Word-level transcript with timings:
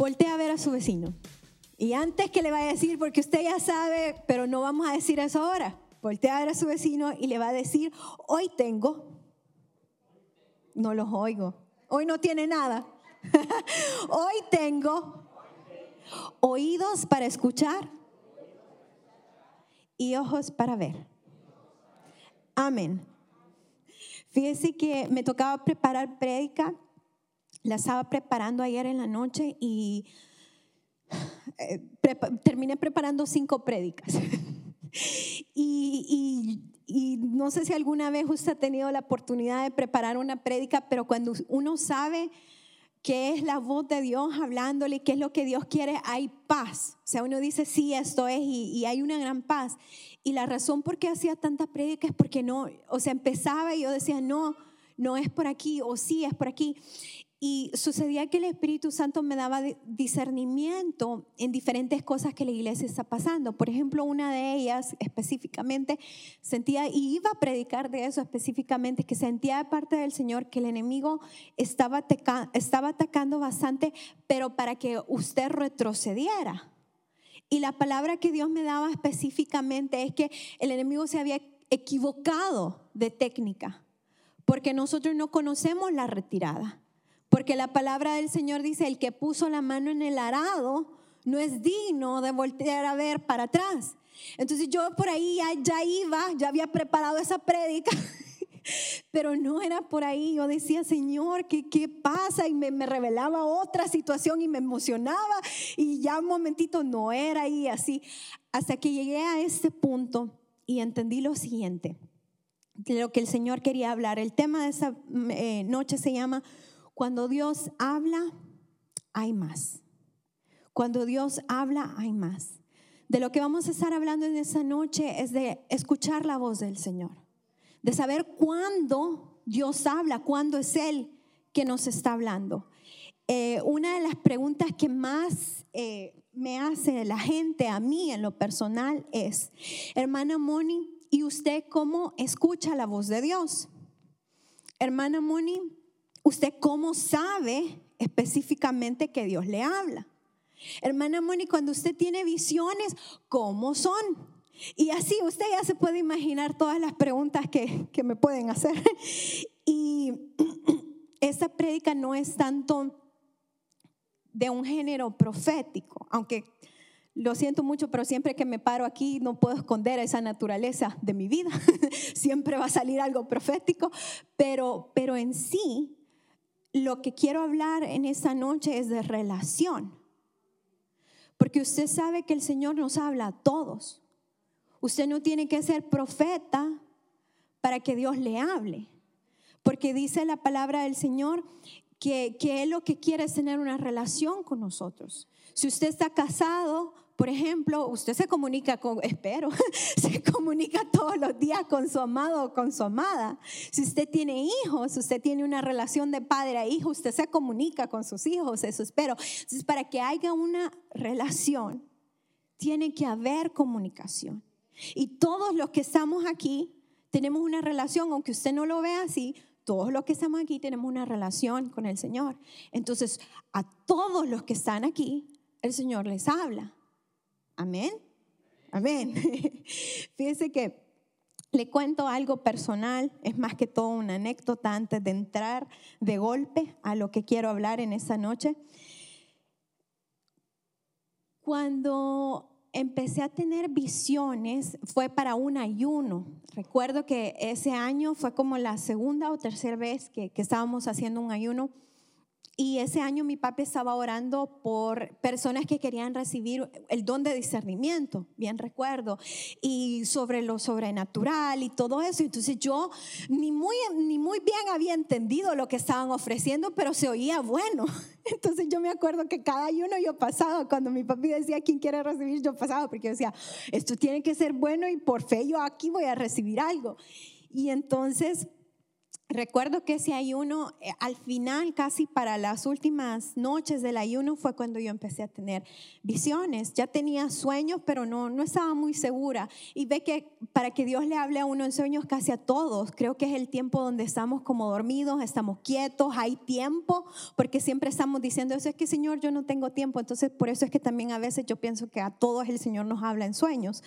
Voltea 0.00 0.32
a 0.32 0.38
ver 0.38 0.50
a 0.50 0.56
su 0.56 0.70
vecino. 0.70 1.12
Y 1.76 1.92
antes 1.92 2.30
que 2.30 2.40
le 2.40 2.50
vaya 2.50 2.70
a 2.70 2.72
decir, 2.72 2.98
porque 2.98 3.20
usted 3.20 3.42
ya 3.42 3.60
sabe, 3.60 4.16
pero 4.26 4.46
no 4.46 4.62
vamos 4.62 4.88
a 4.88 4.92
decir 4.92 5.20
eso 5.20 5.44
ahora. 5.44 5.78
Voltea 6.00 6.38
a 6.38 6.40
ver 6.40 6.48
a 6.48 6.54
su 6.54 6.64
vecino 6.64 7.12
y 7.12 7.26
le 7.26 7.36
va 7.36 7.48
a 7.48 7.52
decir, 7.52 7.92
hoy 8.26 8.50
tengo. 8.56 9.20
No 10.74 10.94
los 10.94 11.12
oigo. 11.12 11.54
Hoy 11.88 12.06
no 12.06 12.18
tiene 12.18 12.46
nada. 12.46 12.86
hoy 14.08 14.32
tengo 14.50 15.22
oídos 16.40 17.04
para 17.04 17.26
escuchar 17.26 17.90
y 19.98 20.16
ojos 20.16 20.50
para 20.50 20.76
ver. 20.76 21.06
Amén. 22.54 23.06
Fíjese 24.30 24.74
que 24.74 25.08
me 25.10 25.22
tocaba 25.22 25.62
preparar 25.62 26.18
prédica, 26.18 26.74
la 27.62 27.76
estaba 27.76 28.08
preparando 28.08 28.62
ayer 28.62 28.86
en 28.86 28.98
la 28.98 29.06
noche 29.06 29.56
y 29.60 30.06
eh, 31.58 31.80
terminé 32.42 32.76
preparando 32.76 33.26
cinco 33.26 33.64
prédicas. 33.64 34.14
y, 35.54 36.60
no 37.18 37.50
sé 37.50 37.64
si 37.64 37.72
alguna 37.72 38.10
vez 38.10 38.26
usted 38.28 38.52
ha 38.52 38.58
tenido 38.58 38.90
la 38.90 38.98
oportunidad 39.00 39.62
de 39.62 39.70
preparar 39.70 40.16
una 40.16 40.42
prédica, 40.42 40.88
pero 40.88 41.06
cuando 41.06 41.32
uno 41.48 41.76
sabe 41.76 42.30
qué 43.02 43.32
es 43.32 43.42
la 43.42 43.58
voz 43.58 43.88
de 43.88 44.00
Dios 44.02 44.34
hablándole, 44.40 45.02
qué 45.02 45.12
es 45.12 45.18
lo 45.18 45.32
que 45.32 45.44
Dios 45.44 45.64
quiere, 45.66 46.00
hay 46.04 46.30
paz. 46.46 46.98
O 46.98 47.06
sea, 47.06 47.22
uno 47.22 47.38
dice, 47.40 47.64
sí, 47.64 47.94
esto 47.94 48.28
es, 48.28 48.40
y, 48.42 48.84
hay 48.84 49.02
una 49.02 49.18
gran 49.18 49.42
paz. 49.42 49.76
Y 50.22 50.32
la 50.32 50.46
razón 50.46 50.82
por 50.82 50.98
qué 50.98 51.08
hacía 51.08 51.36
tanta 51.36 51.66
prédica 51.66 52.08
es 52.08 52.14
porque 52.14 52.42
no, 52.42 52.68
o 52.88 53.00
sea, 53.00 53.12
empezaba 53.12 53.74
y 53.74 53.82
yo 53.82 53.90
decía, 53.90 54.20
no, 54.20 54.56
no 54.96 55.16
es 55.16 55.30
por 55.30 55.46
aquí, 55.46 55.80
o 55.82 55.96
sí 55.96 56.24
es 56.24 56.34
por 56.34 56.48
aquí. 56.48 56.76
Y 57.42 57.70
sucedía 57.72 58.26
que 58.26 58.36
el 58.36 58.44
Espíritu 58.44 58.92
Santo 58.92 59.22
me 59.22 59.34
daba 59.34 59.62
discernimiento 59.86 61.26
en 61.38 61.52
diferentes 61.52 62.02
cosas 62.02 62.34
que 62.34 62.44
la 62.44 62.50
iglesia 62.50 62.86
está 62.86 63.02
pasando. 63.02 63.54
Por 63.54 63.70
ejemplo, 63.70 64.04
una 64.04 64.30
de 64.30 64.56
ellas 64.56 64.94
específicamente 64.98 65.98
sentía, 66.42 66.86
y 66.86 67.14
iba 67.16 67.30
a 67.30 67.40
predicar 67.40 67.90
de 67.90 68.04
eso 68.04 68.20
específicamente, 68.20 69.04
que 69.04 69.14
sentía 69.14 69.56
de 69.56 69.64
parte 69.64 69.96
del 69.96 70.12
Señor 70.12 70.50
que 70.50 70.58
el 70.58 70.66
enemigo 70.66 71.22
estaba, 71.56 72.04
estaba 72.52 72.88
atacando 72.88 73.38
bastante, 73.38 73.94
pero 74.26 74.54
para 74.54 74.74
que 74.74 75.00
usted 75.08 75.48
retrocediera. 75.48 76.70
Y 77.48 77.60
la 77.60 77.72
palabra 77.72 78.18
que 78.18 78.32
Dios 78.32 78.50
me 78.50 78.64
daba 78.64 78.90
específicamente 78.90 80.02
es 80.02 80.14
que 80.14 80.30
el 80.58 80.72
enemigo 80.72 81.06
se 81.06 81.18
había 81.18 81.40
equivocado 81.70 82.90
de 82.92 83.10
técnica, 83.10 83.82
porque 84.44 84.74
nosotros 84.74 85.14
no 85.14 85.30
conocemos 85.30 85.90
la 85.90 86.06
retirada. 86.06 86.79
Porque 87.30 87.56
la 87.56 87.68
palabra 87.68 88.16
del 88.16 88.28
Señor 88.28 88.60
dice, 88.60 88.86
el 88.86 88.98
que 88.98 89.12
puso 89.12 89.48
la 89.48 89.62
mano 89.62 89.90
en 89.90 90.02
el 90.02 90.18
arado 90.18 90.98
no 91.24 91.38
es 91.38 91.62
digno 91.62 92.20
de 92.20 92.32
voltear 92.32 92.84
a 92.84 92.96
ver 92.96 93.24
para 93.24 93.44
atrás. 93.44 93.96
Entonces 94.36 94.68
yo 94.68 94.90
por 94.96 95.08
ahí 95.08 95.38
ya, 95.62 95.84
iba, 95.84 96.20
ya 96.36 96.48
había 96.48 96.66
preparado 96.66 97.18
esa 97.18 97.38
prédica, 97.38 97.92
pero 99.12 99.36
no 99.36 99.62
era 99.62 99.80
por 99.82 100.02
ahí. 100.02 100.34
Yo 100.34 100.48
decía, 100.48 100.82
Señor, 100.82 101.46
¿qué, 101.46 101.68
qué 101.68 101.88
pasa? 101.88 102.48
Y 102.48 102.54
me, 102.54 102.72
me, 102.72 102.84
revelaba 102.84 103.44
otra 103.44 103.86
situación 103.86 104.42
y 104.42 104.48
me 104.48 104.58
emocionaba 104.58 105.40
y 105.76 106.00
ya 106.00 106.18
un 106.18 106.26
momentito 106.26 106.82
no 106.82 107.12
era 107.12 107.42
ahí 107.42 107.68
así. 107.68 108.02
Hasta 108.50 108.76
que 108.76 108.92
llegué 108.92 109.22
a 109.22 109.40
este 109.40 109.70
punto 109.70 110.36
y 110.66 110.80
entendí 110.80 111.20
lo 111.20 111.36
siguiente, 111.36 111.96
de 112.74 113.00
lo 113.00 113.12
que 113.12 113.20
el 113.20 113.28
Señor 113.28 113.62
quería 113.62 113.92
hablar. 113.92 114.18
El 114.18 114.32
tema 114.32 114.64
de 114.64 114.70
esa 114.70 114.96
eh, 115.30 115.62
noche 115.64 115.96
se 115.96 116.12
llama 116.12 116.42
cuando 117.00 117.28
Dios 117.28 117.70
habla, 117.78 118.30
hay 119.14 119.32
más. 119.32 119.80
Cuando 120.74 121.06
Dios 121.06 121.40
habla, 121.48 121.94
hay 121.96 122.12
más. 122.12 122.60
De 123.08 123.20
lo 123.20 123.32
que 123.32 123.40
vamos 123.40 123.66
a 123.66 123.70
estar 123.70 123.94
hablando 123.94 124.26
en 124.26 124.36
esa 124.36 124.62
noche 124.62 125.22
es 125.22 125.32
de 125.32 125.64
escuchar 125.70 126.26
la 126.26 126.36
voz 126.36 126.58
del 126.58 126.76
Señor, 126.76 127.12
de 127.80 127.94
saber 127.94 128.26
cuándo 128.36 129.40
Dios 129.46 129.86
habla, 129.86 130.18
cuándo 130.18 130.58
es 130.58 130.76
Él 130.76 131.10
que 131.54 131.64
nos 131.64 131.86
está 131.86 132.12
hablando. 132.12 132.66
Eh, 133.28 133.62
una 133.64 133.94
de 133.94 134.02
las 134.02 134.16
preguntas 134.16 134.68
que 134.76 134.90
más 134.90 135.64
eh, 135.72 136.22
me 136.34 136.58
hace 136.58 137.06
la 137.06 137.18
gente 137.18 137.68
a 137.68 137.80
mí 137.80 138.12
en 138.12 138.20
lo 138.20 138.36
personal 138.36 139.06
es, 139.10 139.52
hermana 139.94 140.36
Moni, 140.36 140.90
¿y 141.08 141.22
usted 141.22 141.64
cómo 141.70 142.12
escucha 142.18 142.76
la 142.76 142.84
voz 142.84 143.06
de 143.06 143.22
Dios? 143.22 143.70
Hermana 144.78 145.22
Moni, 145.22 145.79
¿Usted 146.22 146.54
cómo 146.60 146.94
sabe 146.94 147.80
específicamente 147.98 149.08
que 149.08 149.24
Dios 149.24 149.46
le 149.46 149.62
habla? 149.62 150.06
Hermana 150.82 151.20
Moni, 151.20 151.46
cuando 151.46 151.72
usted 151.72 151.96
tiene 151.96 152.24
visiones, 152.24 152.94
¿cómo 153.28 153.74
son? 153.74 154.00
Y 154.76 154.90
así 154.90 155.16
usted 155.24 155.46
ya 155.50 155.64
se 155.64 155.74
puede 155.74 155.98
imaginar 155.98 156.56
todas 156.56 156.78
las 156.78 156.92
preguntas 156.92 157.48
que, 157.50 157.88
que 157.92 158.02
me 158.02 158.16
pueden 158.16 158.50
hacer. 158.50 158.74
Y 159.64 160.12
esta 161.20 161.48
prédica 161.48 161.94
no 161.94 162.14
es 162.14 162.36
tanto 162.36 162.96
de 164.32 164.50
un 164.50 164.64
género 164.64 165.16
profético, 165.16 166.06
aunque 166.10 166.44
lo 167.14 167.34
siento 167.34 167.62
mucho, 167.62 167.90
pero 167.90 168.04
siempre 168.04 168.34
que 168.34 168.44
me 168.44 168.58
paro 168.58 168.84
aquí 168.84 169.18
no 169.20 169.40
puedo 169.40 169.56
esconder 169.56 169.98
esa 169.98 170.20
naturaleza 170.20 170.96
de 171.02 171.14
mi 171.14 171.28
vida. 171.28 171.50
siempre 172.14 172.56
va 172.56 172.66
a 172.66 172.70
salir 172.70 173.00
algo 173.00 173.28
profético, 173.28 173.90
pero, 174.36 174.92
pero 174.94 175.16
en 175.16 175.34
sí 175.34 175.99
lo 176.72 177.02
que 177.02 177.14
quiero 177.14 177.42
hablar 177.42 177.82
en 177.82 178.04
esta 178.04 178.34
noche 178.34 178.78
es 178.78 178.88
de 178.88 179.02
relación. 179.02 179.98
Porque 181.36 181.60
usted 181.60 181.86
sabe 181.86 182.24
que 182.24 182.34
el 182.34 182.42
Señor 182.42 182.76
nos 182.76 182.98
habla 182.98 183.28
a 183.28 183.32
todos. 183.32 184.02
Usted 184.80 185.06
no 185.06 185.20
tiene 185.22 185.48
que 185.48 185.62
ser 185.62 185.88
profeta 185.88 186.70
para 187.60 187.80
que 187.80 187.96
Dios 187.96 188.18
le 188.18 188.38
hable. 188.38 188.88
Porque 189.62 189.94
dice 189.94 190.24
la 190.24 190.36
palabra 190.36 190.84
del 190.84 190.94
Señor 190.94 191.44
que, 191.98 192.36
que 192.38 192.62
Él 192.62 192.70
lo 192.70 192.82
que 192.82 192.98
quiere 192.98 193.24
es 193.24 193.34
tener 193.34 193.58
una 193.58 193.76
relación 193.76 194.42
con 194.42 194.60
nosotros. 194.60 195.28
Si 195.54 195.66
usted 195.66 195.88
está 195.88 196.10
casado, 196.10 196.94
por 197.20 197.28
ejemplo, 197.28 197.86
usted 197.88 198.14
se 198.14 198.26
comunica 198.26 198.78
con, 198.78 198.98
espero, 199.02 199.50
se 199.98 200.22
comunica 200.22 200.90
todos 200.90 201.18
los 201.18 201.38
días 201.38 201.66
con 201.68 201.86
su 201.86 202.00
amado 202.00 202.44
o 202.44 202.54
con 202.54 202.72
su 202.72 202.82
amada. 202.82 203.38
Si 203.70 203.82
usted 203.82 204.08
tiene 204.08 204.46
hijos, 204.46 204.96
usted 204.96 205.20
tiene 205.20 205.44
una 205.44 205.60
relación 205.60 206.10
de 206.12 206.22
padre 206.22 206.56
a 206.56 206.66
hijo, 206.66 206.88
usted 206.88 207.12
se 207.12 207.26
comunica 207.26 207.88
con 207.88 208.04
sus 208.04 208.26
hijos, 208.26 208.64
eso 208.64 208.82
espero. 208.82 209.16
Entonces, 209.18 209.64
para 209.64 209.84
que 209.84 210.00
haya 210.00 210.32
una 210.32 210.72
relación, 210.94 211.84
tiene 212.56 212.94
que 212.94 213.04
haber 213.04 213.52
comunicación. 213.52 214.42
Y 214.94 215.18
todos 215.18 215.54
los 215.54 215.68
que 215.68 215.82
estamos 215.82 216.24
aquí 216.24 216.72
tenemos 217.10 217.42
una 217.42 217.60
relación, 217.60 218.10
aunque 218.12 218.32
usted 218.32 218.54
no 218.54 218.64
lo 218.64 218.80
vea 218.80 219.02
así, 219.02 219.36
todos 219.64 219.92
los 219.92 220.06
que 220.06 220.14
estamos 220.14 220.40
aquí 220.40 220.58
tenemos 220.58 220.88
una 220.88 221.04
relación 221.04 221.68
con 221.68 221.84
el 221.84 221.98
Señor. 221.98 222.38
Entonces, 222.72 223.20
a 223.52 223.62
todos 223.84 224.26
los 224.26 224.44
que 224.44 224.54
están 224.54 224.86
aquí, 224.86 225.38
el 225.60 225.74
Señor 225.74 226.06
les 226.06 226.26
habla. 226.26 226.74
Amén. 227.60 227.90
Amén. 228.70 229.12
Fíjese 230.16 230.50
que 230.50 230.82
le 231.52 231.68
cuento 231.68 232.08
algo 232.08 232.42
personal, 232.42 233.12
es 233.22 233.36
más 233.36 233.54
que 233.54 233.66
todo 233.66 233.90
una 233.90 234.14
anécdota 234.14 234.74
antes 234.74 235.04
de 235.04 235.10
entrar 235.10 235.68
de 236.00 236.16
golpe 236.16 236.74
a 236.82 236.94
lo 236.94 237.10
que 237.10 237.22
quiero 237.22 237.50
hablar 237.50 237.78
en 237.78 237.92
esta 237.92 238.16
noche. 238.16 238.56
Cuando 241.42 242.48
empecé 242.72 243.20
a 243.20 243.28
tener 243.28 243.68
visiones 243.68 244.78
fue 244.84 245.10
para 245.10 245.34
un 245.34 245.58
ayuno. 245.58 246.28
Recuerdo 246.54 247.04
que 247.04 247.36
ese 247.40 247.72
año 247.72 248.14
fue 248.14 248.32
como 248.32 248.56
la 248.56 248.78
segunda 248.78 249.30
o 249.30 249.36
tercera 249.36 249.76
vez 249.76 250.08
que, 250.08 250.30
que 250.30 250.40
estábamos 250.40 250.88
haciendo 250.88 251.20
un 251.20 251.30
ayuno 251.30 251.68
y 252.56 252.78
ese 252.78 253.00
año 253.00 253.24
mi 253.24 253.36
papi 253.36 253.62
estaba 253.62 253.94
orando 253.94 254.60
por 254.62 255.16
personas 255.20 255.64
que 255.64 255.78
querían 255.78 256.14
recibir 256.14 256.70
el 256.88 257.04
don 257.04 257.22
de 257.22 257.34
discernimiento, 257.34 258.26
bien 258.36 258.58
recuerdo, 258.58 259.18
y 259.62 260.04
sobre 260.04 260.42
lo 260.42 260.58
sobrenatural 260.58 261.62
y 261.62 261.70
todo 261.70 262.02
eso. 262.02 262.22
Entonces 262.22 262.58
yo 262.58 262.90
ni 263.30 263.50
muy, 263.50 263.76
ni 263.96 264.18
muy 264.18 264.40
bien 264.40 264.58
había 264.70 264.92
entendido 264.92 265.54
lo 265.54 265.68
que 265.68 265.76
estaban 265.76 266.10
ofreciendo, 266.10 266.74
pero 266.74 266.92
se 266.92 267.08
oía 267.08 267.40
bueno. 267.40 267.86
Entonces 268.24 268.68
yo 268.68 268.80
me 268.80 268.90
acuerdo 268.90 269.26
que 269.26 269.42
cada 269.42 269.64
ayuno 269.64 269.96
yo 270.04 270.18
pasaba, 270.18 270.68
cuando 270.68 270.90
mi 270.90 271.02
papi 271.02 271.28
decía, 271.28 271.60
¿quién 271.62 271.78
quiere 271.78 272.02
recibir? 272.02 272.42
Yo 272.42 272.54
pasaba, 272.54 272.88
porque 272.88 273.06
yo 273.06 273.10
decía, 273.12 273.32
esto 273.72 273.96
tiene 273.96 274.22
que 274.22 274.34
ser 274.34 274.52
bueno 274.52 274.86
y 274.88 274.98
por 274.98 275.22
fe 275.22 275.48
yo 275.48 275.60
aquí 275.62 275.88
voy 275.88 276.04
a 276.04 276.14
recibir 276.14 276.60
algo. 276.60 276.96
Y 277.52 277.70
entonces 277.70 278.48
recuerdo 279.30 279.84
que 279.84 279.94
ese 279.94 280.12
ayuno, 280.12 280.74
eh, 280.80 280.90
al 280.98 281.16
final, 281.16 281.72
casi 281.72 282.06
para 282.06 282.36
las 282.36 282.66
últimas 282.66 283.36
noches 283.36 283.80
del 283.80 283.96
ayuno, 283.96 284.36
fue 284.36 284.54
cuando 284.54 284.78
yo 284.78 284.90
empecé 284.90 285.22
a 285.22 285.28
tener 285.28 285.64
visiones. 286.02 286.74
Ya 286.74 286.86
tenía 286.86 287.30
sueños, 287.30 287.80
pero 287.86 288.04
no, 288.04 288.28
no 288.28 288.42
estaba 288.42 288.74
muy 288.74 288.92
segura. 288.92 289.48
Y 289.72 289.86
ve 289.86 290.02
que 290.02 290.28
para 290.52 290.72
que 290.72 290.84
Dios 290.84 291.06
le 291.06 291.16
hable 291.16 291.40
a 291.40 291.46
uno 291.46 291.64
en 291.64 291.72
sueños, 291.72 292.04
casi 292.04 292.32
a 292.32 292.36
todos, 292.36 292.90
creo 292.90 293.16
que 293.16 293.26
es 293.26 293.40
el 293.40 293.48
tiempo 293.48 293.80
donde 293.80 294.04
estamos 294.04 294.42
como 294.42 294.68
dormidos, 294.68 295.22
estamos 295.22 295.58
quietos, 295.60 296.14
hay 296.16 296.36
tiempo, 296.36 297.06
porque 297.36 297.60
siempre 297.60 297.88
estamos 297.88 298.20
diciendo 298.20 298.54
eso 298.54 298.68
es 298.68 298.74
que 298.74 298.86
Señor, 298.86 299.20
yo 299.20 299.30
no 299.30 299.44
tengo 299.44 299.70
tiempo. 299.70 300.00
Entonces, 300.00 300.30
por 300.30 300.48
eso 300.48 300.64
es 300.64 300.70
que 300.70 300.80
también 300.80 301.12
a 301.12 301.18
veces 301.18 301.46
yo 301.46 301.56
pienso 301.56 301.88
que 301.88 302.00
a 302.00 302.10
todos 302.10 302.48
el 302.48 302.58
Señor 302.58 302.86
nos 302.86 303.02
habla 303.02 303.26
en 303.26 303.34
sueños, 303.34 303.82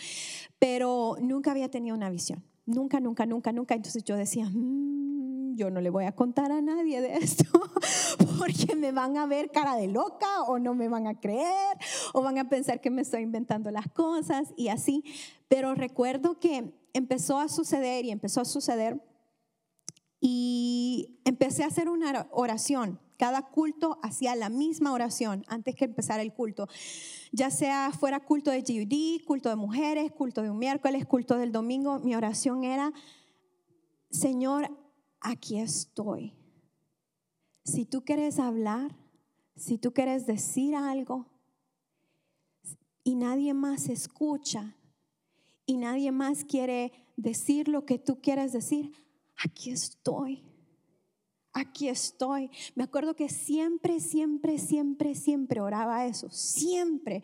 pero 0.57 1.17
nunca 1.21 1.51
había 1.51 1.69
tenido 1.69 1.95
una 1.95 2.09
visión. 2.09 2.43
Nunca, 2.65 2.99
nunca, 2.99 3.25
nunca, 3.25 3.51
nunca. 3.51 3.75
Entonces 3.75 4.03
yo 4.03 4.15
decía, 4.15 4.49
mm, 4.49 5.55
yo 5.55 5.69
no 5.69 5.81
le 5.81 5.89
voy 5.89 6.05
a 6.05 6.13
contar 6.13 6.51
a 6.51 6.61
nadie 6.61 7.01
de 7.01 7.15
esto 7.15 7.45
porque 8.39 8.75
me 8.75 8.91
van 8.91 9.17
a 9.17 9.25
ver 9.25 9.51
cara 9.51 9.75
de 9.75 9.87
loca 9.87 10.43
o 10.47 10.59
no 10.59 10.73
me 10.73 10.87
van 10.87 11.07
a 11.07 11.19
creer 11.19 11.77
o 12.13 12.21
van 12.21 12.37
a 12.37 12.49
pensar 12.49 12.81
que 12.81 12.89
me 12.89 13.01
estoy 13.01 13.21
inventando 13.21 13.69
las 13.71 13.87
cosas 13.89 14.53
y 14.55 14.69
así. 14.69 15.03
Pero 15.47 15.75
recuerdo 15.75 16.39
que 16.39 16.73
empezó 16.93 17.39
a 17.39 17.49
suceder 17.49 18.05
y 18.05 18.11
empezó 18.11 18.41
a 18.41 18.45
suceder 18.45 19.01
y 20.19 21.19
empecé 21.25 21.63
a 21.63 21.67
hacer 21.67 21.89
una 21.89 22.27
oración. 22.31 22.99
Cada 23.17 23.43
culto 23.43 23.99
hacía 24.01 24.35
la 24.35 24.49
misma 24.49 24.91
oración 24.91 25.43
antes 25.47 25.75
que 25.75 25.85
empezar 25.85 26.19
el 26.19 26.33
culto. 26.33 26.67
Ya 27.31 27.49
sea 27.51 27.91
fuera 27.91 28.19
culto 28.19 28.51
de 28.51 28.61
GUD, 28.61 29.25
culto 29.25 29.49
de 29.49 29.55
mujeres, 29.55 30.11
culto 30.11 30.41
de 30.41 30.49
un 30.49 30.57
miércoles, 30.57 31.05
culto 31.05 31.37
del 31.37 31.51
domingo, 31.51 31.99
mi 31.99 32.15
oración 32.15 32.63
era, 32.63 32.91
Señor, 34.09 34.69
aquí 35.19 35.59
estoy. 35.59 36.33
Si 37.63 37.85
tú 37.85 38.03
quieres 38.03 38.39
hablar, 38.39 38.95
si 39.55 39.77
tú 39.77 39.93
quieres 39.93 40.25
decir 40.25 40.75
algo 40.75 41.27
y 43.03 43.15
nadie 43.15 43.53
más 43.53 43.89
escucha 43.89 44.75
y 45.65 45.77
nadie 45.77 46.11
más 46.11 46.43
quiere 46.43 46.91
decir 47.15 47.67
lo 47.67 47.85
que 47.85 47.99
tú 47.99 48.19
quieres 48.21 48.51
decir, 48.53 48.91
aquí 49.37 49.71
estoy 49.71 50.52
aquí 51.53 51.87
estoy. 51.87 52.49
Me 52.75 52.83
acuerdo 52.83 53.15
que 53.15 53.29
siempre, 53.29 53.99
siempre, 53.99 54.57
siempre, 54.57 55.15
siempre 55.15 55.61
oraba 55.61 56.05
eso. 56.05 56.29
Siempre 56.29 57.23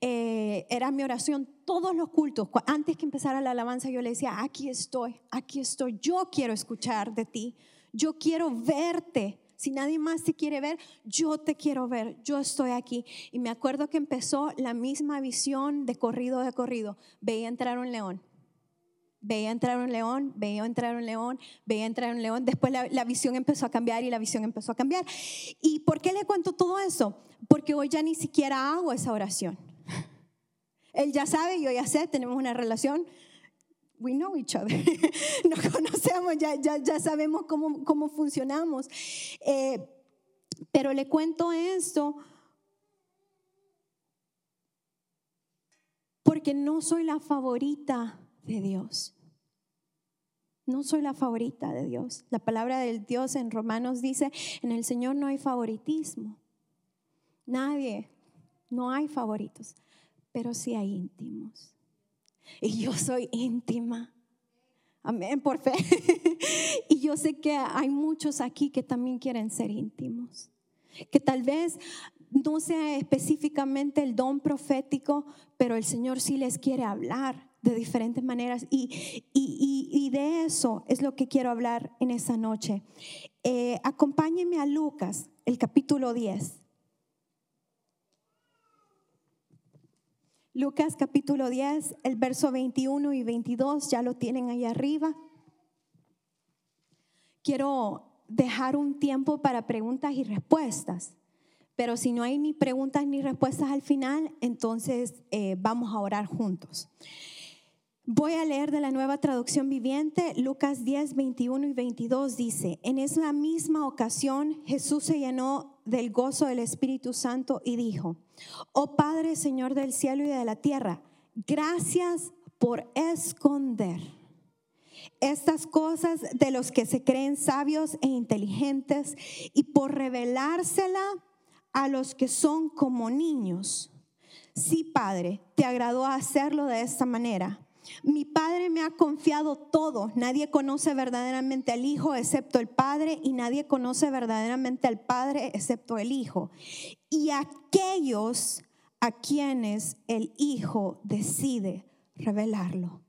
eh, 0.00 0.66
era 0.70 0.90
mi 0.90 1.02
oración, 1.02 1.48
todos 1.64 1.94
los 1.94 2.10
cultos. 2.10 2.48
Antes 2.66 2.96
que 2.96 3.04
empezara 3.04 3.40
la 3.40 3.52
alabanza, 3.52 3.90
yo 3.90 4.02
le 4.02 4.10
decía, 4.10 4.42
aquí 4.42 4.68
estoy, 4.68 5.20
aquí 5.30 5.60
estoy. 5.60 5.98
Yo 6.00 6.28
quiero 6.30 6.52
escuchar 6.52 7.14
de 7.14 7.24
ti. 7.24 7.56
Yo 7.92 8.18
quiero 8.18 8.50
verte. 8.50 9.38
Si 9.56 9.70
nadie 9.70 9.98
más 9.98 10.24
te 10.24 10.34
quiere 10.34 10.60
ver, 10.60 10.76
yo 11.04 11.38
te 11.38 11.54
quiero 11.54 11.86
ver, 11.86 12.20
yo 12.24 12.36
estoy 12.38 12.72
aquí. 12.72 13.04
Y 13.30 13.38
me 13.38 13.48
acuerdo 13.48 13.88
que 13.88 13.96
empezó 13.96 14.50
la 14.56 14.74
misma 14.74 15.20
visión 15.20 15.86
de 15.86 15.94
corrido 15.94 16.40
de 16.40 16.52
corrido. 16.52 16.98
Veía 17.20 17.46
entrar 17.46 17.78
un 17.78 17.92
león, 17.92 18.20
veía 19.22 19.50
entrar 19.50 19.78
un 19.78 19.90
león, 19.90 20.32
veía 20.36 20.66
entrar 20.66 20.96
un 20.96 21.06
león, 21.06 21.38
veía 21.64 21.86
entrar 21.86 22.14
un 22.14 22.20
león. 22.20 22.44
Después 22.44 22.72
la, 22.72 23.04
visión 23.04 23.36
empezó 23.36 23.64
a 23.64 23.70
cambiar 23.70 24.02
y 24.02 24.10
la 24.10 24.18
visión 24.18 24.44
empezó 24.44 24.72
a 24.72 24.74
cambiar. 24.74 25.06
¿Y 25.60 25.80
por 25.80 26.00
qué 26.00 26.12
le 26.12 26.24
cuento 26.24 26.52
todo 26.52 26.78
eso? 26.78 27.16
Porque 27.48 27.74
hoy 27.74 27.88
ya 27.88 28.02
ni 28.02 28.14
siquiera 28.14 28.72
hago 28.72 28.92
esa 28.92 29.12
oración. 29.12 29.56
Él 30.92 31.12
ya 31.12 31.24
sabe, 31.24 31.60
yo 31.62 31.70
ya 31.70 31.86
sé, 31.86 32.06
tenemos 32.08 32.36
una 32.36 32.52
relación. 32.52 33.06
We 33.98 34.12
know 34.12 34.36
each 34.36 34.56
other. 34.56 34.84
Nos 35.48 35.60
conocemos, 35.68 36.36
ya, 36.36 36.56
ya, 36.56 36.76
ya 36.78 36.98
sabemos 36.98 37.44
cómo, 37.46 37.84
cómo 37.84 38.08
funcionamos. 38.08 38.88
Eh, 39.46 39.78
pero 40.72 40.92
le 40.92 41.08
cuento 41.08 41.52
esto 41.52 42.16
porque 46.22 46.54
no 46.54 46.80
soy 46.80 47.04
la 47.04 47.20
favorita 47.20 48.21
de 48.42 48.60
Dios. 48.60 49.14
No 50.64 50.82
soy 50.82 51.02
la 51.02 51.14
favorita 51.14 51.72
de 51.72 51.86
Dios. 51.86 52.24
La 52.30 52.38
palabra 52.38 52.78
del 52.78 53.04
Dios 53.04 53.34
en 53.34 53.50
Romanos 53.50 54.00
dice, 54.00 54.30
en 54.62 54.70
el 54.70 54.84
Señor 54.84 55.16
no 55.16 55.26
hay 55.26 55.38
favoritismo. 55.38 56.38
Nadie, 57.46 58.08
no 58.70 58.90
hay 58.90 59.08
favoritos, 59.08 59.74
pero 60.30 60.54
sí 60.54 60.74
hay 60.74 60.94
íntimos. 60.94 61.74
Y 62.60 62.80
yo 62.80 62.92
soy 62.92 63.28
íntima. 63.32 64.14
Amén, 65.02 65.40
por 65.40 65.58
fe. 65.58 65.72
y 66.88 67.00
yo 67.00 67.16
sé 67.16 67.40
que 67.40 67.56
hay 67.56 67.88
muchos 67.88 68.40
aquí 68.40 68.70
que 68.70 68.84
también 68.84 69.18
quieren 69.18 69.50
ser 69.50 69.70
íntimos. 69.70 70.48
Que 71.10 71.18
tal 71.18 71.42
vez 71.42 71.78
no 72.30 72.60
sea 72.60 72.96
específicamente 72.96 74.02
el 74.02 74.14
don 74.14 74.38
profético, 74.38 75.26
pero 75.56 75.74
el 75.74 75.84
Señor 75.84 76.20
sí 76.20 76.36
les 76.36 76.58
quiere 76.58 76.84
hablar 76.84 77.51
de 77.62 77.74
diferentes 77.76 78.22
maneras 78.22 78.66
y, 78.70 79.24
y, 79.32 80.10
de 80.10 80.44
eso 80.44 80.84
es 80.88 81.00
lo 81.00 81.14
que 81.14 81.28
quiero 81.28 81.48
hablar 81.48 81.96
en 82.00 82.10
esta 82.10 82.36
noche. 82.36 82.82
Eh, 83.44 83.78
acompáñenme 83.84 84.58
a 84.58 84.66
Lucas, 84.66 85.30
el 85.46 85.58
capítulo 85.58 86.12
10. 86.12 86.60
Lucas 90.54 90.96
capítulo 90.98 91.48
10, 91.48 91.96
el 92.02 92.16
verso 92.16 92.52
21 92.52 93.14
y 93.14 93.22
22, 93.22 93.90
ya 93.90 94.02
lo 94.02 94.14
tienen 94.14 94.50
ahí 94.50 94.66
arriba. 94.66 95.16
Quiero 97.42 98.24
dejar 98.28 98.76
un 98.76 98.98
tiempo 98.98 99.40
para 99.40 99.66
preguntas 99.66 100.12
y 100.12 100.24
respuestas, 100.24 101.14
pero 101.74 101.96
si 101.96 102.12
no 102.12 102.22
hay 102.22 102.38
ni 102.38 102.52
preguntas 102.52 103.06
ni 103.06 103.22
respuestas 103.22 103.70
al 103.70 103.82
final, 103.82 104.34
entonces 104.40 105.22
eh, 105.30 105.56
vamos 105.58 105.94
a 105.94 106.00
orar 106.00 106.26
juntos. 106.26 106.90
Voy 108.14 108.34
a 108.34 108.44
leer 108.44 108.70
de 108.70 108.82
la 108.82 108.90
nueva 108.90 109.16
traducción 109.16 109.70
viviente, 109.70 110.34
Lucas 110.36 110.84
10, 110.84 111.14
21 111.14 111.68
y 111.68 111.72
22 111.72 112.36
dice, 112.36 112.78
en 112.82 112.98
esa 112.98 113.32
misma 113.32 113.86
ocasión 113.86 114.60
Jesús 114.66 115.04
se 115.04 115.18
llenó 115.18 115.80
del 115.86 116.10
gozo 116.10 116.44
del 116.44 116.58
Espíritu 116.58 117.14
Santo 117.14 117.62
y 117.64 117.76
dijo, 117.76 118.18
oh 118.72 118.96
Padre 118.96 119.34
Señor 119.34 119.72
del 119.72 119.94
cielo 119.94 120.24
y 120.24 120.26
de 120.26 120.44
la 120.44 120.56
tierra, 120.56 121.00
gracias 121.46 122.34
por 122.58 122.86
esconder 122.94 123.98
estas 125.20 125.66
cosas 125.66 126.20
de 126.34 126.50
los 126.50 126.70
que 126.70 126.84
se 126.84 127.02
creen 127.02 127.38
sabios 127.38 127.96
e 128.02 128.08
inteligentes 128.08 129.16
y 129.54 129.72
por 129.72 129.94
revelársela 129.94 131.00
a 131.72 131.88
los 131.88 132.14
que 132.14 132.28
son 132.28 132.68
como 132.68 133.08
niños. 133.08 133.90
Sí, 134.54 134.84
Padre, 134.84 135.40
te 135.54 135.64
agradó 135.64 136.04
hacerlo 136.04 136.66
de 136.66 136.82
esta 136.82 137.06
manera 137.06 137.66
mi 138.02 138.24
Padre 138.24 138.70
me 138.70 138.82
ha 138.82 138.90
confiado 138.90 139.56
todo. 139.56 140.10
Nadie 140.14 140.50
conoce 140.50 140.94
verdaderamente 140.94 141.72
al 141.72 141.84
Hijo 141.84 142.14
excepto 142.14 142.58
el 142.58 142.68
Padre 142.68 143.18
y 143.22 143.32
nadie 143.32 143.66
conoce 143.66 144.10
verdaderamente 144.10 144.88
al 144.88 145.00
Padre 145.00 145.50
excepto 145.54 145.98
el 145.98 146.12
Hijo. 146.12 146.50
Y 147.10 147.30
aquellos 147.30 148.62
a 149.00 149.12
quienes 149.12 149.96
el 150.06 150.32
Hijo 150.36 151.00
decide 151.04 151.84
revelarlo. 152.16 153.00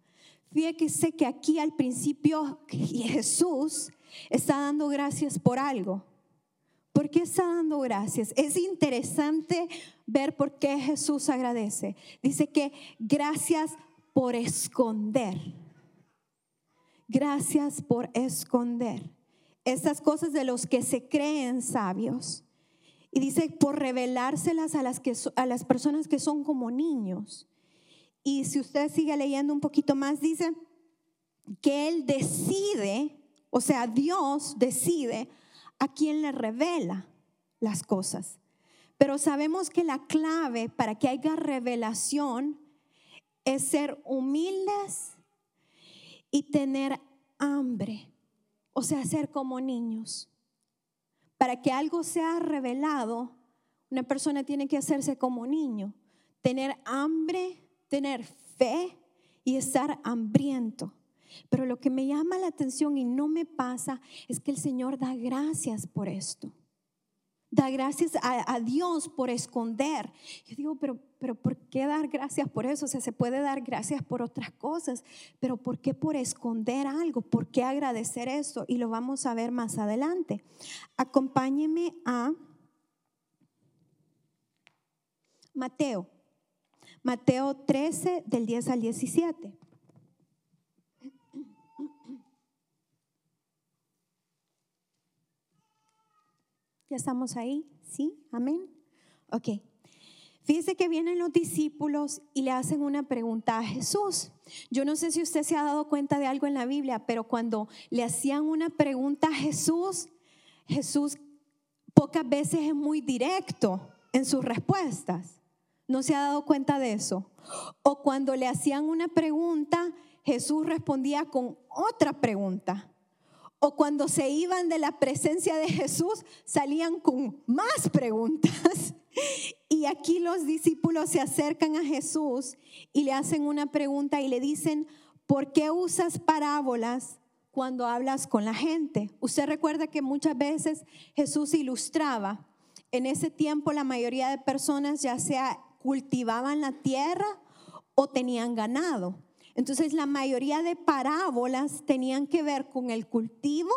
Fíjese 0.51 1.13
que 1.13 1.25
aquí 1.25 1.59
al 1.59 1.75
principio 1.75 2.59
Jesús 2.67 3.91
está 4.29 4.59
dando 4.59 4.87
gracias 4.87 5.39
por 5.39 5.59
algo. 5.59 6.03
¿Por 6.93 7.09
qué 7.09 7.21
está 7.21 7.43
dando 7.45 7.79
gracias? 7.79 8.33
Es 8.37 8.55
interesante 8.55 9.67
ver 10.05 10.35
por 10.35 10.59
qué 10.59 10.79
Jesús 10.79 11.27
agradece. 11.29 11.95
Dice 12.21 12.47
que 12.47 12.71
gracias 12.99 13.71
por 14.13 14.35
esconder. 14.35 15.37
Gracias 17.07 17.81
por 17.81 18.09
esconder 18.13 19.11
estas 19.65 20.01
cosas 20.01 20.33
de 20.33 20.43
los 20.43 20.67
que 20.67 20.81
se 20.81 21.07
creen 21.07 21.61
sabios. 21.61 22.43
Y 23.11 23.19
dice, 23.19 23.49
por 23.49 23.79
revelárselas 23.79 24.75
a 24.75 24.83
las, 24.83 24.99
que, 24.99 25.13
a 25.35 25.45
las 25.45 25.65
personas 25.65 26.07
que 26.07 26.19
son 26.19 26.43
como 26.43 26.71
niños. 26.71 27.47
Y 28.23 28.45
si 28.45 28.59
usted 28.59 28.91
sigue 28.91 29.15
leyendo 29.15 29.53
un 29.53 29.59
poquito 29.59 29.95
más, 29.95 30.19
dice 30.19 30.53
que 31.61 31.87
Él 31.89 32.05
decide, 32.05 33.19
o 33.49 33.61
sea, 33.61 33.85
Dios 33.85 34.55
decide 34.57 35.29
a 35.77 35.93
quién 35.93 36.21
le 36.21 36.31
revela 36.31 37.07
las 37.59 37.83
cosas. 37.83 38.39
Pero 38.97 39.17
sabemos 39.17 39.69
que 39.69 39.83
la 39.83 40.07
clave 40.07 40.69
para 40.69 40.97
que 40.97 41.09
haya 41.09 41.35
revelación 41.35 42.62
es 43.45 43.63
ser 43.63 44.01
humildes 44.05 45.17
y 46.31 46.43
tener 46.43 46.99
hambre, 47.37 48.09
o 48.73 48.81
sea, 48.81 49.03
ser 49.05 49.29
como 49.29 49.59
niños. 49.59 50.29
Para 51.37 51.61
que 51.61 51.71
algo 51.71 52.03
sea 52.03 52.39
revelado, 52.39 53.31
una 53.89 54.03
persona 54.03 54.43
tiene 54.43 54.67
que 54.67 54.77
hacerse 54.77 55.17
como 55.17 55.45
niño, 55.45 55.93
tener 56.41 56.75
hambre, 56.85 57.63
tener 57.89 58.23
fe 58.23 58.97
y 59.43 59.57
estar 59.57 59.99
hambriento. 60.03 60.93
Pero 61.49 61.65
lo 61.65 61.79
que 61.79 61.89
me 61.89 62.07
llama 62.07 62.37
la 62.37 62.47
atención 62.47 62.97
y 62.97 63.05
no 63.05 63.27
me 63.27 63.45
pasa 63.45 64.01
es 64.27 64.39
que 64.39 64.51
el 64.51 64.57
Señor 64.57 64.97
da 64.97 65.15
gracias 65.15 65.87
por 65.87 66.07
esto. 66.07 66.51
Da 67.53 67.69
gracias 67.69 68.13
a, 68.23 68.59
Dios 68.61 69.09
por 69.09 69.29
esconder. 69.29 70.11
Yo 70.47 70.55
digo, 70.55 70.75
pero, 70.75 70.97
pero 71.19 71.35
¿por 71.35 71.55
qué 71.55 71.85
dar 71.85 72.07
gracias 72.07 72.49
por 72.49 72.65
eso? 72.65 72.85
O 72.85 72.87
sea, 72.87 72.99
se 72.99 73.11
puede 73.11 73.41
dar 73.41 73.61
gracias 73.61 74.01
por 74.01 74.23
otras 74.23 74.49
cosas, 74.53 75.03
pero 75.39 75.55
¿por 75.55 75.77
qué 75.77 75.93
por 75.93 76.15
esconder 76.15 76.87
algo? 76.87 77.21
¿Por 77.21 77.45
qué 77.45 77.63
agradecer 77.63 78.27
eso? 78.27 78.65
Y 78.67 78.79
lo 78.79 78.89
vamos 78.89 79.27
a 79.27 79.35
ver 79.35 79.51
más 79.51 79.77
adelante. 79.77 80.43
Acompáñeme 80.97 81.93
a 82.05 82.33
Mateo. 85.53 86.09
Mateo 87.03 87.55
13 87.55 88.23
del 88.25 88.47
10 88.47 88.69
al 88.69 88.81
17. 88.81 89.62
¿Ya 96.93 96.97
estamos 96.97 97.37
ahí? 97.37 97.65
¿Sí? 97.89 98.23
Amén. 98.31 98.69
Ok. 99.31 99.47
Fíjese 100.43 100.75
que 100.75 100.87
vienen 100.87 101.17
los 101.17 101.33
discípulos 101.33 102.21
y 102.35 102.43
le 102.43 102.51
hacen 102.51 102.83
una 102.83 103.01
pregunta 103.07 103.57
a 103.57 103.63
Jesús. 103.63 104.31
Yo 104.69 104.85
no 104.85 104.95
sé 104.95 105.09
si 105.09 105.23
usted 105.23 105.41
se 105.41 105.57
ha 105.57 105.63
dado 105.63 105.89
cuenta 105.89 106.19
de 106.19 106.27
algo 106.27 106.45
en 106.45 106.53
la 106.53 106.67
Biblia, 106.67 107.07
pero 107.07 107.23
cuando 107.23 107.67
le 107.89 108.03
hacían 108.03 108.43
una 108.43 108.69
pregunta 108.69 109.29
a 109.29 109.33
Jesús, 109.33 110.09
Jesús 110.67 111.17
pocas 111.95 112.29
veces 112.29 112.59
es 112.59 112.75
muy 112.75 113.01
directo 113.01 113.81
en 114.11 114.23
sus 114.23 114.45
respuestas. 114.45 115.41
¿No 115.87 116.03
se 116.03 116.13
ha 116.13 116.21
dado 116.21 116.45
cuenta 116.45 116.77
de 116.77 116.93
eso? 116.93 117.31
O 117.81 118.03
cuando 118.03 118.35
le 118.35 118.47
hacían 118.47 118.85
una 118.85 119.07
pregunta, 119.07 119.91
Jesús 120.23 120.63
respondía 120.67 121.25
con 121.25 121.57
otra 121.69 122.21
pregunta 122.21 122.92
o 123.65 123.77
cuando 123.77 124.09
se 124.09 124.29
iban 124.29 124.67
de 124.67 124.77
la 124.77 124.99
presencia 124.99 125.55
de 125.55 125.69
Jesús, 125.69 126.25
salían 126.43 126.99
con 126.99 127.41
más 127.47 127.89
preguntas. 127.91 128.93
Y 129.69 129.85
aquí 129.85 130.17
los 130.17 130.47
discípulos 130.47 131.11
se 131.11 131.21
acercan 131.21 131.75
a 131.75 131.83
Jesús 131.83 132.57
y 132.93 133.03
le 133.03 133.13
hacen 133.13 133.43
una 133.43 133.67
pregunta 133.67 134.21
y 134.21 134.27
le 134.27 134.39
dicen, 134.39 134.87
¿por 135.27 135.51
qué 135.51 135.69
usas 135.69 136.17
parábolas 136.17 137.19
cuando 137.51 137.85
hablas 137.85 138.25
con 138.25 138.43
la 138.43 138.55
gente? 138.55 139.11
Usted 139.19 139.45
recuerda 139.45 139.85
que 139.85 140.01
muchas 140.01 140.35
veces 140.35 140.83
Jesús 141.15 141.53
ilustraba. 141.53 142.47
En 142.91 143.05
ese 143.05 143.29
tiempo 143.29 143.71
la 143.71 143.83
mayoría 143.83 144.29
de 144.29 144.39
personas 144.39 145.01
ya 145.03 145.19
sea 145.19 145.59
cultivaban 145.77 146.61
la 146.61 146.71
tierra 146.71 147.27
o 147.93 148.09
tenían 148.09 148.55
ganado. 148.55 149.19
Entonces 149.55 149.93
la 149.93 150.05
mayoría 150.05 150.61
de 150.61 150.75
parábolas 150.75 151.83
tenían 151.85 152.27
que 152.27 152.43
ver 152.43 152.69
con 152.69 152.89
el 152.89 153.07
cultivo, 153.07 153.71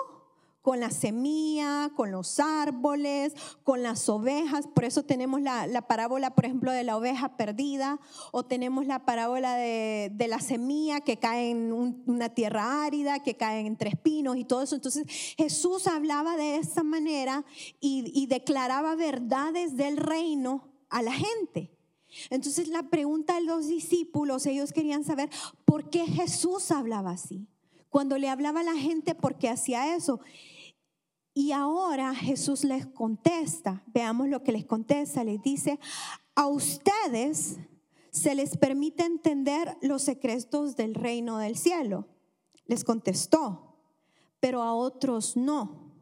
con 0.66 0.80
la 0.80 0.90
semilla, 0.90 1.92
con 1.94 2.10
los 2.10 2.40
árboles, 2.40 3.34
con 3.62 3.84
las 3.84 4.08
ovejas. 4.08 4.66
Por 4.66 4.84
eso 4.84 5.04
tenemos 5.04 5.40
la, 5.40 5.86
parábola, 5.86 6.34
por 6.34 6.44
ejemplo, 6.44 6.72
de 6.72 6.82
la 6.82 6.96
oveja 6.96 7.36
perdida, 7.36 8.00
o 8.32 8.44
tenemos 8.44 8.84
la 8.84 9.04
parábola 9.04 9.54
de, 9.54 10.26
la 10.28 10.40
semilla 10.40 11.02
que 11.02 11.18
cae 11.18 11.50
en 11.50 11.72
una 11.72 12.30
tierra 12.30 12.84
árida, 12.84 13.22
que 13.22 13.36
cae 13.36 13.60
en 13.60 13.76
tres 13.76 13.96
pinos 13.96 14.38
y 14.38 14.44
todo 14.44 14.62
eso. 14.62 14.74
Entonces 14.74 15.06
Jesús 15.36 15.86
hablaba 15.86 16.36
de 16.36 16.56
esa 16.56 16.82
manera 16.82 17.44
y 17.78 18.26
declaraba 18.26 18.96
verdades 18.96 19.76
del 19.76 19.96
reino 19.98 20.64
a 20.88 21.02
la 21.02 21.12
gente. 21.12 21.75
Entonces 22.30 22.68
la 22.68 22.84
pregunta 22.84 23.34
de 23.34 23.42
los 23.42 23.68
discípulos, 23.68 24.46
ellos 24.46 24.72
querían 24.72 25.04
saber 25.04 25.30
por 25.64 25.90
qué 25.90 26.06
Jesús 26.06 26.70
hablaba 26.70 27.10
así. 27.10 27.48
Cuando 27.88 28.18
le 28.18 28.28
hablaba 28.28 28.60
a 28.60 28.64
la 28.64 28.76
gente, 28.76 29.14
¿por 29.14 29.38
qué 29.38 29.48
hacía 29.48 29.94
eso? 29.96 30.20
Y 31.32 31.52
ahora 31.52 32.14
Jesús 32.14 32.64
les 32.64 32.86
contesta, 32.86 33.84
veamos 33.86 34.28
lo 34.28 34.42
que 34.42 34.52
les 34.52 34.64
contesta, 34.64 35.22
les 35.22 35.42
dice, 35.42 35.78
a 36.34 36.46
ustedes 36.46 37.58
se 38.10 38.34
les 38.34 38.56
permite 38.56 39.04
entender 39.04 39.76
los 39.82 40.02
secretos 40.02 40.76
del 40.76 40.94
reino 40.94 41.36
del 41.36 41.56
cielo. 41.56 42.08
Les 42.64 42.84
contestó, 42.84 43.76
pero 44.40 44.62
a 44.62 44.72
otros 44.72 45.36
no. 45.36 45.92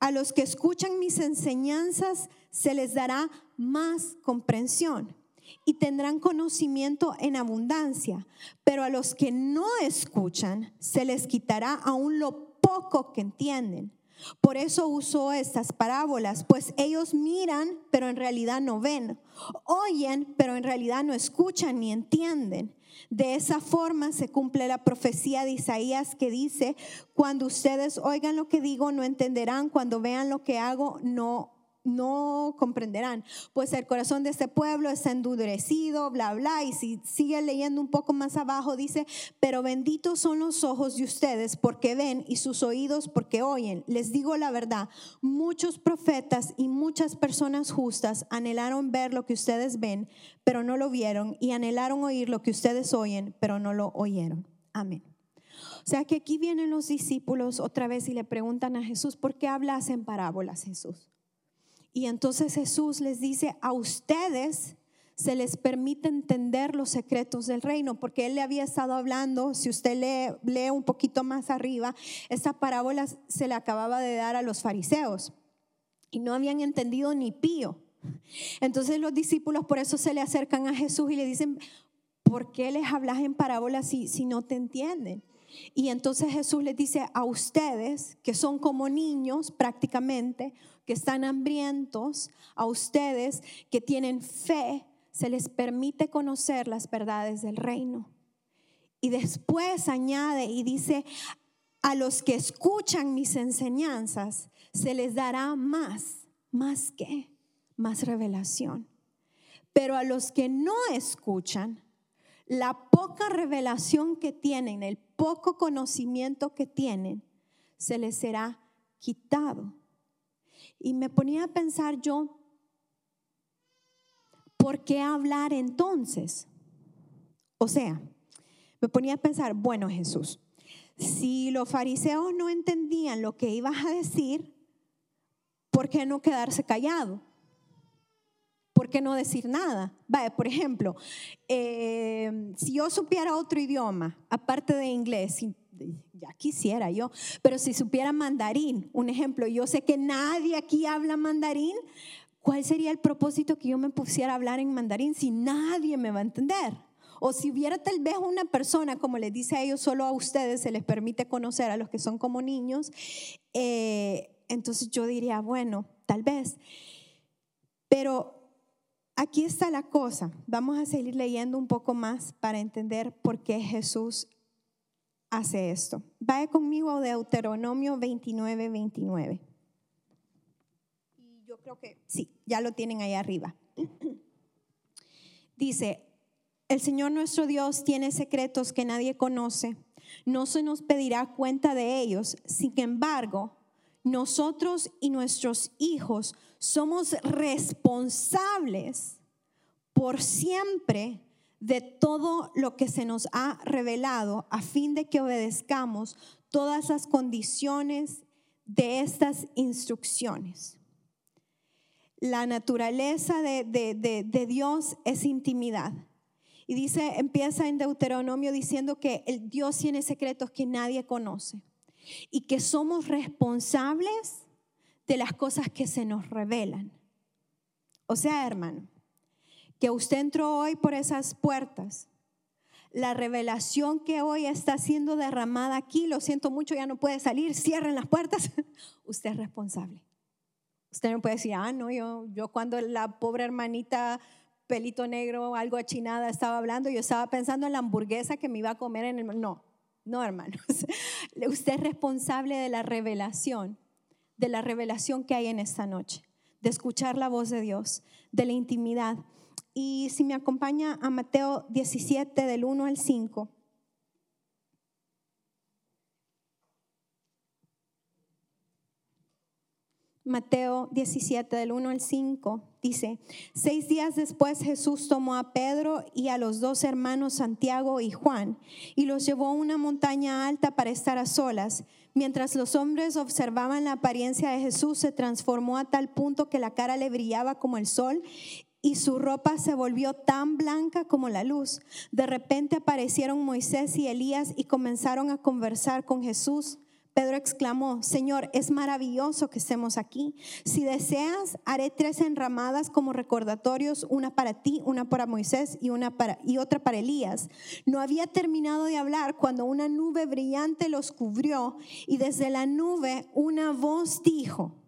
A 0.00 0.10
los 0.10 0.32
que 0.32 0.42
escuchan 0.42 0.98
mis 0.98 1.18
enseñanzas 1.18 2.30
se 2.50 2.74
les 2.74 2.94
dará 2.94 3.30
más 3.56 4.16
comprensión 4.22 5.14
y 5.64 5.74
tendrán 5.74 6.20
conocimiento 6.20 7.14
en 7.18 7.36
abundancia, 7.36 8.26
pero 8.64 8.82
a 8.82 8.88
los 8.88 9.14
que 9.14 9.32
no 9.32 9.66
escuchan 9.82 10.72
se 10.78 11.04
les 11.04 11.26
quitará 11.26 11.74
aún 11.74 12.18
lo 12.18 12.58
poco 12.60 13.12
que 13.12 13.20
entienden. 13.20 13.92
Por 14.40 14.56
eso 14.56 14.88
usó 14.88 15.32
estas 15.32 15.72
parábolas, 15.72 16.44
pues 16.44 16.72
ellos 16.76 17.14
miran, 17.14 17.78
pero 17.90 18.08
en 18.08 18.16
realidad 18.16 18.60
no 18.60 18.80
ven, 18.80 19.18
oyen, 19.64 20.34
pero 20.38 20.56
en 20.56 20.62
realidad 20.62 21.04
no 21.04 21.12
escuchan 21.12 21.80
ni 21.80 21.92
entienden. 21.92 22.74
De 23.10 23.34
esa 23.34 23.60
forma 23.60 24.12
se 24.12 24.28
cumple 24.28 24.68
la 24.68 24.84
profecía 24.84 25.44
de 25.44 25.50
Isaías 25.50 26.14
que 26.14 26.30
dice, 26.30 26.76
cuando 27.12 27.46
ustedes 27.46 27.98
oigan 27.98 28.36
lo 28.36 28.48
que 28.48 28.60
digo, 28.60 28.92
no 28.92 29.02
entenderán, 29.02 29.68
cuando 29.68 30.00
vean 30.00 30.30
lo 30.30 30.44
que 30.44 30.58
hago, 30.58 31.00
no 31.02 31.53
no 31.84 32.56
comprenderán, 32.58 33.24
pues 33.52 33.72
el 33.72 33.86
corazón 33.86 34.22
de 34.22 34.30
este 34.30 34.48
pueblo 34.48 34.90
está 34.90 35.10
endurecido, 35.10 36.10
bla, 36.10 36.34
bla, 36.34 36.64
y 36.64 36.72
si 36.72 37.00
sigue 37.04 37.40
leyendo 37.42 37.80
un 37.80 37.88
poco 37.88 38.12
más 38.12 38.36
abajo 38.36 38.76
dice, 38.76 39.06
pero 39.40 39.62
benditos 39.62 40.18
son 40.18 40.38
los 40.38 40.64
ojos 40.64 40.96
de 40.96 41.04
ustedes 41.04 41.56
porque 41.56 41.94
ven 41.94 42.24
y 42.26 42.36
sus 42.36 42.62
oídos 42.62 43.08
porque 43.08 43.42
oyen. 43.42 43.84
Les 43.86 44.12
digo 44.12 44.36
la 44.36 44.50
verdad, 44.50 44.88
muchos 45.20 45.78
profetas 45.78 46.54
y 46.56 46.68
muchas 46.68 47.16
personas 47.16 47.70
justas 47.70 48.26
anhelaron 48.30 48.90
ver 48.90 49.14
lo 49.14 49.26
que 49.26 49.34
ustedes 49.34 49.80
ven, 49.80 50.08
pero 50.42 50.62
no 50.62 50.76
lo 50.76 50.90
vieron, 50.90 51.36
y 51.40 51.52
anhelaron 51.52 52.02
oír 52.04 52.28
lo 52.28 52.42
que 52.42 52.50
ustedes 52.50 52.94
oyen, 52.94 53.34
pero 53.40 53.58
no 53.58 53.72
lo 53.72 53.92
oyeron. 53.94 54.46
Amén. 54.72 55.02
O 55.86 55.86
sea 55.86 56.04
que 56.04 56.16
aquí 56.16 56.38
vienen 56.38 56.70
los 56.70 56.88
discípulos 56.88 57.60
otra 57.60 57.86
vez 57.88 58.08
y 58.08 58.14
le 58.14 58.24
preguntan 58.24 58.76
a 58.76 58.82
Jesús, 58.82 59.16
¿por 59.16 59.36
qué 59.36 59.48
hablas 59.48 59.88
en 59.88 60.04
parábolas, 60.04 60.64
Jesús? 60.64 61.13
Y 61.94 62.06
entonces 62.06 62.54
Jesús 62.54 63.00
les 63.00 63.20
dice, 63.20 63.56
a 63.62 63.72
ustedes 63.72 64.76
se 65.14 65.36
les 65.36 65.56
permite 65.56 66.08
entender 66.08 66.74
los 66.74 66.90
secretos 66.90 67.46
del 67.46 67.62
reino, 67.62 67.94
porque 68.00 68.26
él 68.26 68.34
le 68.34 68.42
había 68.42 68.64
estado 68.64 68.94
hablando, 68.94 69.54
si 69.54 69.70
usted 69.70 69.96
lee, 69.96 70.36
lee 70.42 70.70
un 70.70 70.82
poquito 70.82 71.22
más 71.22 71.50
arriba, 71.50 71.94
esta 72.28 72.52
parábola 72.52 73.06
se 73.28 73.46
le 73.46 73.54
acababa 73.54 74.00
de 74.00 74.16
dar 74.16 74.34
a 74.34 74.42
los 74.42 74.60
fariseos 74.60 75.32
y 76.10 76.18
no 76.18 76.34
habían 76.34 76.60
entendido 76.60 77.14
ni 77.14 77.30
pío. 77.30 77.78
Entonces 78.60 78.98
los 78.98 79.14
discípulos 79.14 79.64
por 79.64 79.78
eso 79.78 79.96
se 79.96 80.14
le 80.14 80.20
acercan 80.20 80.66
a 80.66 80.74
Jesús 80.74 81.12
y 81.12 81.16
le 81.16 81.24
dicen, 81.24 81.60
¿por 82.24 82.50
qué 82.50 82.72
les 82.72 82.92
hablas 82.92 83.20
en 83.20 83.34
parábolas 83.34 83.88
si, 83.88 84.08
si 84.08 84.24
no 84.24 84.42
te 84.42 84.56
entienden? 84.56 85.22
Y 85.74 85.90
entonces 85.90 86.32
Jesús 86.32 86.64
les 86.64 86.76
dice 86.76 87.06
a 87.14 87.24
ustedes, 87.24 88.18
que 88.24 88.34
son 88.34 88.58
como 88.58 88.88
niños 88.88 89.52
prácticamente, 89.52 90.54
que 90.86 90.92
están 90.92 91.24
hambrientos, 91.24 92.30
a 92.54 92.66
ustedes 92.66 93.42
que 93.70 93.80
tienen 93.80 94.20
fe, 94.20 94.84
se 95.10 95.28
les 95.28 95.48
permite 95.48 96.10
conocer 96.10 96.68
las 96.68 96.90
verdades 96.90 97.42
del 97.42 97.56
reino. 97.56 98.08
Y 99.00 99.10
después 99.10 99.88
añade 99.88 100.44
y 100.44 100.62
dice, 100.62 101.04
a 101.82 101.94
los 101.94 102.22
que 102.22 102.34
escuchan 102.34 103.14
mis 103.14 103.36
enseñanzas, 103.36 104.48
se 104.72 104.94
les 104.94 105.14
dará 105.14 105.54
más, 105.54 106.26
más 106.50 106.90
que, 106.92 107.30
más 107.76 108.04
revelación. 108.04 108.88
Pero 109.72 109.96
a 109.96 110.04
los 110.04 110.32
que 110.32 110.48
no 110.48 110.74
escuchan, 110.92 111.82
la 112.46 112.90
poca 112.90 113.28
revelación 113.28 114.16
que 114.16 114.32
tienen, 114.32 114.82
el 114.82 114.96
poco 114.96 115.58
conocimiento 115.58 116.54
que 116.54 116.66
tienen, 116.66 117.22
se 117.76 117.98
les 117.98 118.16
será 118.16 118.60
quitado. 118.98 119.74
Y 120.78 120.94
me 120.94 121.10
ponía 121.10 121.44
a 121.44 121.48
pensar 121.48 122.00
yo, 122.00 122.38
¿por 124.56 124.84
qué 124.84 125.00
hablar 125.00 125.52
entonces? 125.52 126.48
O 127.58 127.68
sea, 127.68 128.00
me 128.80 128.88
ponía 128.88 129.14
a 129.14 129.18
pensar, 129.18 129.54
bueno 129.54 129.88
Jesús, 129.88 130.40
si 130.96 131.50
los 131.50 131.68
fariseos 131.68 132.32
no 132.36 132.48
entendían 132.48 133.22
lo 133.22 133.36
que 133.36 133.48
ibas 133.48 133.84
a 133.84 133.90
decir, 133.90 134.54
¿por 135.70 135.88
qué 135.88 136.06
no 136.06 136.22
quedarse 136.22 136.64
callado? 136.64 137.20
¿Por 138.72 138.88
qué 138.88 139.00
no 139.00 139.14
decir 139.14 139.48
nada? 139.48 139.96
Vaya, 140.08 140.34
por 140.34 140.46
ejemplo, 140.46 140.96
eh, 141.48 142.52
si 142.56 142.74
yo 142.74 142.90
supiera 142.90 143.36
otro 143.36 143.60
idioma, 143.60 144.18
aparte 144.28 144.74
de 144.74 144.86
inglés, 144.86 145.36
ya 146.12 146.32
quisiera 146.36 146.90
yo, 146.90 147.10
pero 147.42 147.58
si 147.58 147.74
supiera 147.74 148.12
mandarín, 148.12 148.90
un 148.92 149.08
ejemplo, 149.08 149.46
yo 149.46 149.66
sé 149.66 149.82
que 149.82 149.96
nadie 149.96 150.56
aquí 150.56 150.86
habla 150.86 151.16
mandarín, 151.16 151.76
¿cuál 152.40 152.64
sería 152.64 152.90
el 152.90 152.98
propósito 152.98 153.58
que 153.58 153.68
yo 153.68 153.78
me 153.78 153.90
pusiera 153.90 154.32
a 154.32 154.36
hablar 154.36 154.60
en 154.60 154.72
mandarín 154.72 155.14
si 155.14 155.30
nadie 155.30 155.96
me 155.96 156.10
va 156.10 156.18
a 156.18 156.22
entender? 156.22 156.74
O 157.20 157.32
si 157.32 157.50
hubiera 157.50 157.78
tal 157.78 158.00
vez 158.00 158.16
una 158.18 158.44
persona, 158.44 158.96
como 158.98 159.18
les 159.18 159.32
dice 159.32 159.56
a 159.56 159.62
ellos, 159.62 159.80
solo 159.80 160.04
a 160.04 160.12
ustedes 160.12 160.60
se 160.60 160.70
les 160.70 160.84
permite 160.84 161.26
conocer 161.26 161.70
a 161.70 161.76
los 161.76 161.88
que 161.88 161.98
son 161.98 162.18
como 162.18 162.42
niños, 162.42 162.92
eh, 163.54 164.30
entonces 164.48 164.90
yo 164.90 165.06
diría, 165.06 165.40
bueno, 165.40 165.86
tal 166.06 166.22
vez. 166.22 166.58
Pero 167.88 168.50
aquí 169.16 169.44
está 169.44 169.70
la 169.70 169.82
cosa. 169.82 170.30
Vamos 170.46 170.78
a 170.78 170.86
seguir 170.86 171.14
leyendo 171.14 171.56
un 171.58 171.66
poco 171.66 171.94
más 171.94 172.34
para 172.40 172.58
entender 172.58 173.12
por 173.12 173.42
qué 173.42 173.60
Jesús 173.60 174.28
hace 175.36 175.70
esto. 175.70 176.02
Vaya 176.20 176.48
conmigo 176.48 176.90
a 176.90 177.00
Deuteronomio 177.00 177.98
29, 177.98 178.68
29. 178.68 179.40
Y 181.16 181.44
yo 181.46 181.58
creo 181.58 181.78
que 181.78 181.98
sí, 182.06 182.30
ya 182.46 182.60
lo 182.60 182.72
tienen 182.72 183.02
ahí 183.02 183.14
arriba. 183.14 183.54
Dice, 185.56 186.04
el 186.68 186.80
Señor 186.80 187.12
nuestro 187.12 187.46
Dios 187.46 187.84
tiene 187.84 188.10
secretos 188.10 188.72
que 188.72 188.84
nadie 188.84 189.16
conoce. 189.16 189.76
No 190.24 190.46
se 190.46 190.62
nos 190.62 190.82
pedirá 190.82 191.34
cuenta 191.34 191.74
de 191.74 192.00
ellos. 192.00 192.36
Sin 192.44 192.72
embargo, 192.76 193.56
nosotros 194.02 194.90
y 195.00 195.10
nuestros 195.10 195.72
hijos 195.78 196.34
somos 196.58 197.12
responsables 197.22 199.20
por 199.92 200.20
siempre 200.20 201.20
de 201.60 201.80
todo 201.80 202.52
lo 202.54 202.76
que 202.76 202.88
se 202.88 203.04
nos 203.04 203.28
ha 203.32 203.58
revelado 203.64 204.46
a 204.50 204.60
fin 204.62 204.94
de 204.94 205.08
que 205.08 205.20
obedezcamos 205.20 206.16
todas 206.50 206.88
las 206.88 207.06
condiciones 207.06 208.22
de 208.66 209.00
estas 209.00 209.46
instrucciones. 209.54 210.78
La 212.18 212.46
naturaleza 212.46 213.42
de, 213.42 213.64
de 213.64 214.46
Dios 214.46 214.96
es 215.04 215.24
intimidad. 215.24 215.92
Y 216.66 216.74
dice, 216.74 217.14
empieza 217.16 217.68
en 217.68 217.78
Deuteronomio 217.78 218.50
diciendo 218.52 218.98
que 218.98 219.22
el 219.26 219.50
Dios 219.50 219.76
tiene 219.76 220.00
secretos 220.02 220.50
que 220.50 220.64
nadie 220.64 221.04
conoce 221.04 221.60
y 222.30 222.42
que 222.42 222.60
somos 222.60 223.08
responsables 223.08 224.44
de 225.06 225.16
las 225.16 225.32
cosas 225.32 225.68
que 225.68 225.86
se 225.86 226.04
nos 226.04 226.28
revelan. 226.30 226.92
O 228.06 228.16
sea, 228.16 228.46
hermano, 228.46 228.88
que 229.80 229.90
usted 229.90 230.18
entró 230.18 230.58
hoy 230.58 230.76
por 230.76 230.94
esas 230.94 231.34
puertas. 231.34 232.08
La 232.92 233.12
revelación 233.12 234.00
que 234.00 234.22
hoy 234.22 234.46
está 234.46 234.78
siendo 234.78 235.16
derramada 235.16 235.76
aquí, 235.76 236.06
lo 236.06 236.20
siento 236.20 236.50
mucho, 236.50 236.74
ya 236.74 236.86
no 236.86 236.96
puede 236.96 237.18
salir, 237.18 237.54
cierren 237.54 237.94
las 237.94 238.06
puertas. 238.06 238.50
usted 239.04 239.30
es 239.30 239.36
responsable. 239.36 240.00
Usted 240.92 241.10
no 241.10 241.20
puede 241.20 241.34
decir, 241.34 241.54
ah, 241.54 241.72
no, 241.72 241.90
yo, 241.90 242.26
yo 242.32 242.48
cuando 242.48 242.80
la 242.80 243.18
pobre 243.18 243.42
hermanita 243.42 244.20
pelito 244.66 245.06
negro, 245.06 245.56
algo 245.56 245.76
achinada 245.76 246.28
estaba 246.28 246.58
hablando, 246.58 246.88
yo 246.88 247.00
estaba 247.00 247.28
pensando 247.28 247.66
en 247.66 247.72
la 247.72 247.78
hamburguesa 247.78 248.36
que 248.36 248.48
me 248.48 248.58
iba 248.58 248.70
a 248.70 248.78
comer 248.78 249.04
en 249.04 249.18
el... 249.18 249.40
No, 249.40 249.64
no, 250.04 250.22
hermanos. 250.22 250.60
Usted 251.48 251.74
es 251.74 251.80
responsable 251.80 252.56
de 252.56 252.68
la 252.68 252.82
revelación, 252.82 253.78
de 254.36 254.48
la 254.48 254.62
revelación 254.62 255.24
que 255.24 255.34
hay 255.34 255.46
en 255.46 255.58
esta 255.58 255.86
noche, 255.86 256.22
de 256.60 256.70
escuchar 256.70 257.16
la 257.16 257.28
voz 257.28 257.50
de 257.50 257.60
Dios, 257.60 258.02
de 258.32 258.46
la 258.46 258.52
intimidad. 258.52 259.16
Y 259.74 260.08
si 260.10 260.22
me 260.22 260.34
acompaña 260.34 260.98
a 261.02 261.10
Mateo 261.10 261.66
17 261.68 262.46
del 262.46 262.64
1 262.64 262.86
al 262.86 262.96
5. 262.96 263.48
Mateo 270.26 270.88
17 270.92 271.54
del 271.54 271.72
1 271.72 271.90
al 271.90 272.00
5 272.00 272.62
dice, 272.82 273.18
seis 273.54 273.88
días 273.88 274.14
después 274.16 274.62
Jesús 274.62 275.06
tomó 275.06 275.34
a 275.34 275.52
Pedro 275.52 276.06
y 276.14 276.28
a 276.28 276.38
los 276.38 276.60
dos 276.60 276.82
hermanos 276.82 277.34
Santiago 277.34 278.00
y 278.00 278.10
Juan 278.10 278.56
y 278.94 279.04
los 279.04 279.26
llevó 279.26 279.48
a 279.48 279.52
una 279.52 279.76
montaña 279.76 280.48
alta 280.48 280.76
para 280.76 280.88
estar 280.88 281.18
a 281.18 281.26
solas. 281.26 281.84
Mientras 282.14 282.54
los 282.54 282.74
hombres 282.74 283.16
observaban 283.16 283.84
la 283.84 283.92
apariencia 283.92 284.50
de 284.50 284.60
Jesús, 284.60 284.98
se 284.98 285.12
transformó 285.12 285.76
a 285.76 285.84
tal 285.84 286.08
punto 286.08 286.48
que 286.48 286.60
la 286.60 286.72
cara 286.72 286.96
le 286.96 287.10
brillaba 287.10 287.58
como 287.58 287.76
el 287.76 287.86
sol 287.86 288.22
y 288.84 288.96
su 288.96 289.18
ropa 289.18 289.56
se 289.56 289.74
volvió 289.74 290.12
tan 290.12 290.58
blanca 290.58 291.06
como 291.06 291.30
la 291.30 291.42
luz. 291.42 291.80
De 292.12 292.26
repente 292.26 292.76
aparecieron 292.76 293.42
Moisés 293.42 293.96
y 293.96 294.08
Elías 294.08 294.52
y 294.56 294.64
comenzaron 294.64 295.30
a 295.30 295.38
conversar 295.38 296.04
con 296.04 296.22
Jesús. 296.22 296.78
Pedro 297.14 297.38
exclamó, 297.38 298.02
Señor, 298.02 298.50
es 298.52 298.70
maravilloso 298.70 299.48
que 299.48 299.58
estemos 299.58 299.96
aquí. 299.96 300.34
Si 300.66 300.84
deseas, 300.84 301.56
haré 301.64 301.88
tres 301.88 302.20
enramadas 302.20 302.90
como 302.90 303.14
recordatorios, 303.14 304.06
una 304.10 304.34
para 304.34 304.62
ti, 304.62 304.82
una 304.84 305.08
para 305.08 305.24
Moisés 305.24 305.78
y, 305.80 305.88
y 306.44 306.58
otra 306.58 306.84
para 306.84 306.98
Elías. 306.98 307.48
No 307.86 308.00
había 308.00 308.26
terminado 308.26 308.84
de 308.84 308.98
hablar 308.98 309.36
cuando 309.36 309.64
una 309.64 309.88
nube 309.88 310.26
brillante 310.26 310.90
los 310.90 311.10
cubrió 311.10 311.78
y 312.06 312.18
desde 312.18 312.50
la 312.50 312.66
nube 312.66 313.30
una 313.32 313.72
voz 313.72 314.22
dijo, 314.22 314.83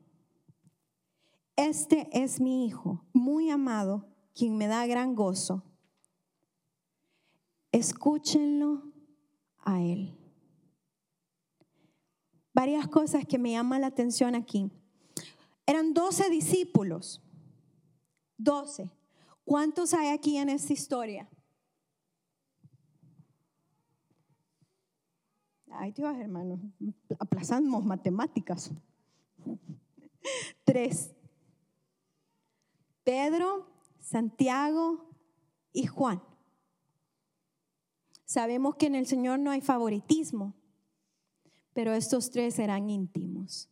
este 1.56 2.08
es 2.12 2.40
mi 2.40 2.66
Hijo, 2.66 3.04
muy 3.12 3.50
amado, 3.50 4.08
quien 4.34 4.56
me 4.56 4.66
da 4.66 4.86
gran 4.86 5.14
gozo. 5.14 5.62
Escúchenlo 7.72 8.92
a 9.58 9.82
Él 9.82 10.16
varias 12.56 12.88
cosas 12.88 13.26
que 13.26 13.38
me 13.38 13.50
llaman 13.50 13.82
la 13.82 13.88
atención 13.88 14.34
aquí. 14.34 14.70
Eran 15.66 15.92
12 15.92 16.30
discípulos. 16.30 17.22
12. 18.38 18.90
¿Cuántos 19.44 19.92
hay 19.92 20.08
aquí 20.08 20.38
en 20.38 20.48
esta 20.48 20.72
historia? 20.72 21.28
Ay 25.70 25.92
Dios, 25.92 26.16
hermano, 26.16 26.58
aplazamos 27.18 27.84
matemáticas. 27.84 28.70
Tres. 30.64 31.15
Pedro, 33.06 33.66
Santiago 34.00 35.08
y 35.72 35.86
Juan. 35.86 36.22
Sabemos 38.26 38.74
que 38.74 38.86
en 38.86 38.96
el 38.96 39.06
Señor 39.06 39.38
no 39.38 39.50
hay 39.50 39.62
favoritismo 39.62 40.54
pero 41.76 41.92
estos 41.92 42.30
tres 42.30 42.58
eran 42.58 42.88
íntimos. 42.88 43.68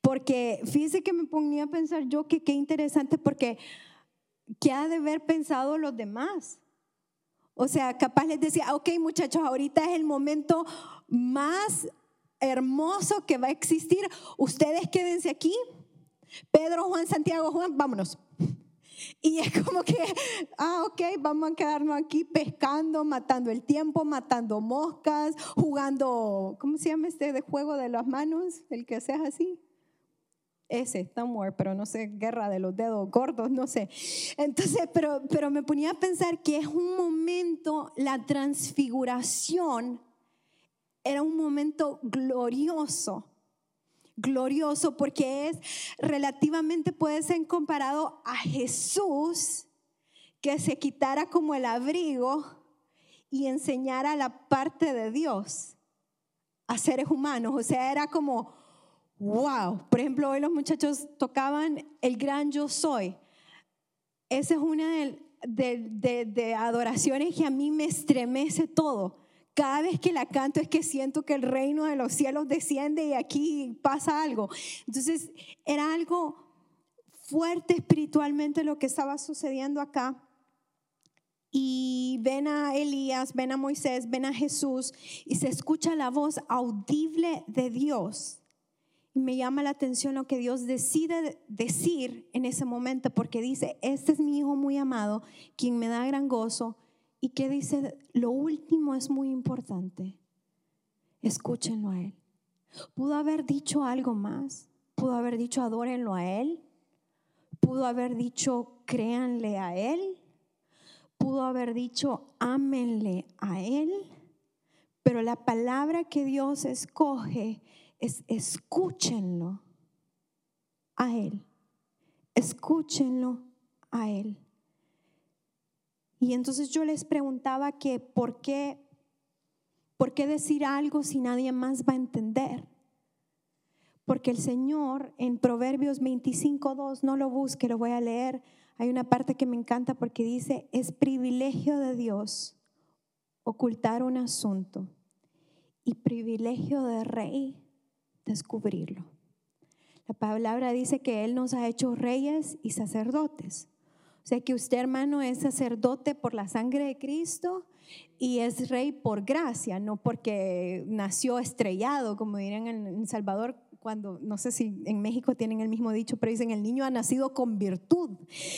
Porque 0.00 0.60
fíjese 0.64 1.02
que 1.02 1.12
me 1.12 1.24
ponía 1.24 1.64
a 1.64 1.66
pensar 1.66 2.04
yo 2.04 2.28
que 2.28 2.44
qué 2.44 2.52
interesante, 2.52 3.18
porque 3.18 3.58
¿qué 4.60 4.70
ha 4.70 4.86
de 4.86 4.94
haber 4.94 5.26
pensado 5.26 5.76
los 5.76 5.96
demás? 5.96 6.60
O 7.54 7.66
sea, 7.66 7.98
capaz 7.98 8.26
les 8.26 8.38
decía, 8.38 8.76
ok 8.76 8.90
muchachos, 9.00 9.42
ahorita 9.44 9.82
es 9.86 9.96
el 9.96 10.04
momento 10.04 10.64
más 11.08 11.88
hermoso 12.38 13.26
que 13.26 13.38
va 13.38 13.48
a 13.48 13.50
existir. 13.50 14.08
Ustedes 14.36 14.88
quédense 14.88 15.30
aquí. 15.30 15.52
Pedro, 16.50 16.84
Juan, 16.84 17.06
Santiago, 17.06 17.50
Juan, 17.50 17.76
vámonos. 17.76 18.18
Y 19.20 19.38
es 19.38 19.64
como 19.64 19.82
que, 19.82 19.96
ah, 20.58 20.84
ok, 20.86 21.00
vamos 21.20 21.52
a 21.52 21.54
quedarnos 21.54 21.96
aquí 21.96 22.24
pescando, 22.24 23.04
matando 23.04 23.50
el 23.50 23.62
tiempo, 23.62 24.04
matando 24.04 24.60
moscas, 24.60 25.34
jugando, 25.54 26.56
¿cómo 26.60 26.78
se 26.78 26.90
llama 26.90 27.08
este 27.08 27.32
de 27.32 27.40
juego 27.40 27.76
de 27.76 27.88
las 27.88 28.06
manos? 28.06 28.62
El 28.70 28.86
que 28.86 29.00
seas 29.00 29.20
así. 29.20 29.60
Ese, 30.68 31.10
War, 31.16 31.56
pero 31.56 31.74
no 31.74 31.86
sé, 31.86 32.08
guerra 32.08 32.50
de 32.50 32.58
los 32.58 32.76
dedos 32.76 33.10
gordos, 33.10 33.50
no 33.50 33.66
sé. 33.66 33.88
Entonces, 34.36 34.88
pero, 34.92 35.22
pero 35.30 35.50
me 35.50 35.62
ponía 35.62 35.92
a 35.92 36.00
pensar 36.00 36.42
que 36.42 36.58
es 36.58 36.66
un 36.66 36.94
momento, 36.94 37.92
la 37.96 38.26
transfiguración 38.26 40.02
era 41.02 41.22
un 41.22 41.36
momento 41.38 42.00
glorioso 42.02 43.27
glorioso 44.18 44.96
porque 44.96 45.48
es 45.48 45.58
relativamente 45.98 46.92
puede 46.92 47.22
ser 47.22 47.46
comparado 47.46 48.20
a 48.24 48.34
Jesús 48.36 49.66
que 50.40 50.58
se 50.58 50.78
quitara 50.78 51.26
como 51.26 51.54
el 51.54 51.64
abrigo 51.64 52.44
y 53.30 53.46
enseñara 53.46 54.16
la 54.16 54.48
parte 54.48 54.92
de 54.92 55.10
Dios 55.10 55.76
a 56.66 56.78
seres 56.78 57.08
humanos. 57.08 57.54
O 57.56 57.62
sea, 57.62 57.90
era 57.90 58.06
como, 58.06 58.52
wow. 59.18 59.88
Por 59.88 60.00
ejemplo, 60.00 60.30
hoy 60.30 60.40
los 60.40 60.52
muchachos 60.52 61.06
tocaban 61.18 61.86
el 62.00 62.16
gran 62.16 62.50
yo 62.50 62.68
soy. 62.68 63.16
Esa 64.28 64.54
es 64.54 64.60
una 64.60 65.10
de, 65.42 66.24
de 66.26 66.54
adoraciones 66.54 67.34
que 67.34 67.44
a 67.44 67.50
mí 67.50 67.70
me 67.70 67.84
estremece 67.84 68.66
todo 68.66 69.27
cada 69.58 69.82
vez 69.82 69.98
que 69.98 70.12
la 70.12 70.24
canto 70.24 70.60
es 70.60 70.68
que 70.68 70.84
siento 70.84 71.24
que 71.24 71.34
el 71.34 71.42
reino 71.42 71.86
de 71.86 71.96
los 71.96 72.12
cielos 72.12 72.46
desciende 72.46 73.04
y 73.06 73.14
aquí 73.14 73.76
pasa 73.82 74.22
algo. 74.22 74.48
Entonces 74.86 75.32
era 75.64 75.92
algo 75.92 76.36
fuerte 77.22 77.74
espiritualmente 77.74 78.62
lo 78.62 78.78
que 78.78 78.86
estaba 78.86 79.18
sucediendo 79.18 79.80
acá. 79.80 80.22
Y 81.50 82.18
ven 82.20 82.46
a 82.46 82.76
Elías, 82.76 83.32
ven 83.34 83.50
a 83.50 83.56
Moisés, 83.56 84.08
ven 84.08 84.26
a 84.26 84.32
Jesús 84.32 84.94
y 85.26 85.34
se 85.34 85.48
escucha 85.48 85.96
la 85.96 86.10
voz 86.10 86.38
audible 86.48 87.42
de 87.48 87.68
Dios. 87.70 88.38
Y 89.12 89.18
me 89.18 89.34
llama 89.34 89.64
la 89.64 89.70
atención 89.70 90.14
lo 90.14 90.28
que 90.28 90.38
Dios 90.38 90.66
decide 90.66 91.36
decir 91.48 92.30
en 92.32 92.44
ese 92.44 92.64
momento 92.64 93.10
porque 93.10 93.40
dice, 93.40 93.76
este 93.82 94.12
es 94.12 94.20
mi 94.20 94.38
hijo 94.38 94.54
muy 94.54 94.76
amado, 94.76 95.24
quien 95.56 95.80
me 95.80 95.88
da 95.88 96.06
gran 96.06 96.28
gozo 96.28 96.76
y 97.20 97.30
que 97.30 97.48
dice, 97.48 97.98
lo 98.12 98.30
último 98.30 98.94
es 98.94 99.10
muy 99.10 99.30
importante. 99.30 100.16
Escúchenlo 101.22 101.90
a 101.90 102.00
Él. 102.00 102.14
Pudo 102.94 103.14
haber 103.14 103.44
dicho 103.44 103.84
algo 103.84 104.14
más. 104.14 104.68
Pudo 104.94 105.14
haber 105.14 105.36
dicho, 105.36 105.62
adórenlo 105.62 106.14
a 106.14 106.24
Él. 106.24 106.62
Pudo 107.60 107.86
haber 107.86 108.16
dicho, 108.16 108.82
créanle 108.84 109.58
a 109.58 109.76
Él. 109.76 110.00
Pudo 111.16 111.42
haber 111.42 111.74
dicho, 111.74 112.34
ámenle 112.38 113.26
a 113.38 113.60
Él. 113.60 113.90
Pero 115.02 115.22
la 115.22 115.36
palabra 115.36 116.04
que 116.04 116.24
Dios 116.24 116.64
escoge 116.64 117.62
es 117.98 118.22
escúchenlo 118.28 119.62
a 120.96 121.16
Él. 121.16 121.44
Escúchenlo 122.34 123.40
a 123.90 124.08
Él. 124.10 124.36
Y 126.18 126.32
entonces 126.34 126.70
yo 126.70 126.84
les 126.84 127.04
preguntaba 127.04 127.72
que 127.72 128.00
por 128.00 128.40
qué, 128.40 128.78
por 129.96 130.14
qué 130.14 130.26
decir 130.26 130.64
algo 130.64 131.02
si 131.02 131.20
nadie 131.20 131.52
más 131.52 131.84
va 131.84 131.92
a 131.92 131.96
entender. 131.96 132.66
Porque 134.04 134.30
el 134.30 134.38
Señor 134.38 135.12
en 135.18 135.38
Proverbios 135.38 136.00
25.2, 136.00 137.02
no 137.02 137.16
lo 137.16 137.30
busque, 137.30 137.68
lo 137.68 137.78
voy 137.78 137.90
a 137.90 138.00
leer. 138.00 138.42
Hay 138.76 138.88
una 138.88 139.04
parte 139.04 139.34
que 139.34 139.46
me 139.46 139.56
encanta 139.56 139.94
porque 139.94 140.24
dice, 140.24 140.68
es 140.72 140.92
privilegio 140.92 141.78
de 141.78 141.94
Dios 141.94 142.56
ocultar 143.42 144.02
un 144.02 144.16
asunto 144.16 144.88
y 145.84 145.94
privilegio 145.94 146.82
de 146.82 147.04
rey 147.04 147.64
descubrirlo. 148.26 149.06
La 150.06 150.14
palabra 150.14 150.72
dice 150.72 151.00
que 151.00 151.24
Él 151.24 151.34
nos 151.34 151.54
ha 151.54 151.66
hecho 151.66 151.94
reyes 151.94 152.58
y 152.62 152.70
sacerdotes. 152.70 153.68
Sea 154.28 154.42
que 154.42 154.52
usted, 154.52 154.76
hermano, 154.76 155.22
es 155.22 155.38
sacerdote 155.38 156.14
por 156.14 156.34
la 156.34 156.48
sangre 156.48 156.84
de 156.84 156.98
Cristo 156.98 157.64
y 158.18 158.40
es 158.40 158.68
rey 158.68 158.92
por 158.92 159.22
gracia, 159.22 159.80
no 159.80 159.96
porque 159.96 160.84
nació 160.86 161.38
estrellado, 161.38 162.18
como 162.18 162.36
dirían 162.36 162.66
en 162.66 163.06
Salvador, 163.06 163.56
cuando, 163.78 164.18
no 164.20 164.36
sé 164.38 164.50
si 164.50 164.82
en 164.86 165.00
México 165.00 165.34
tienen 165.34 165.60
el 165.60 165.68
mismo 165.68 165.92
dicho, 165.92 166.16
pero 166.16 166.30
dicen 166.30 166.50
el 166.50 166.62
niño 166.62 166.84
ha 166.84 166.90
nacido 166.90 167.32
con 167.32 167.58
virtud. 167.58 168.10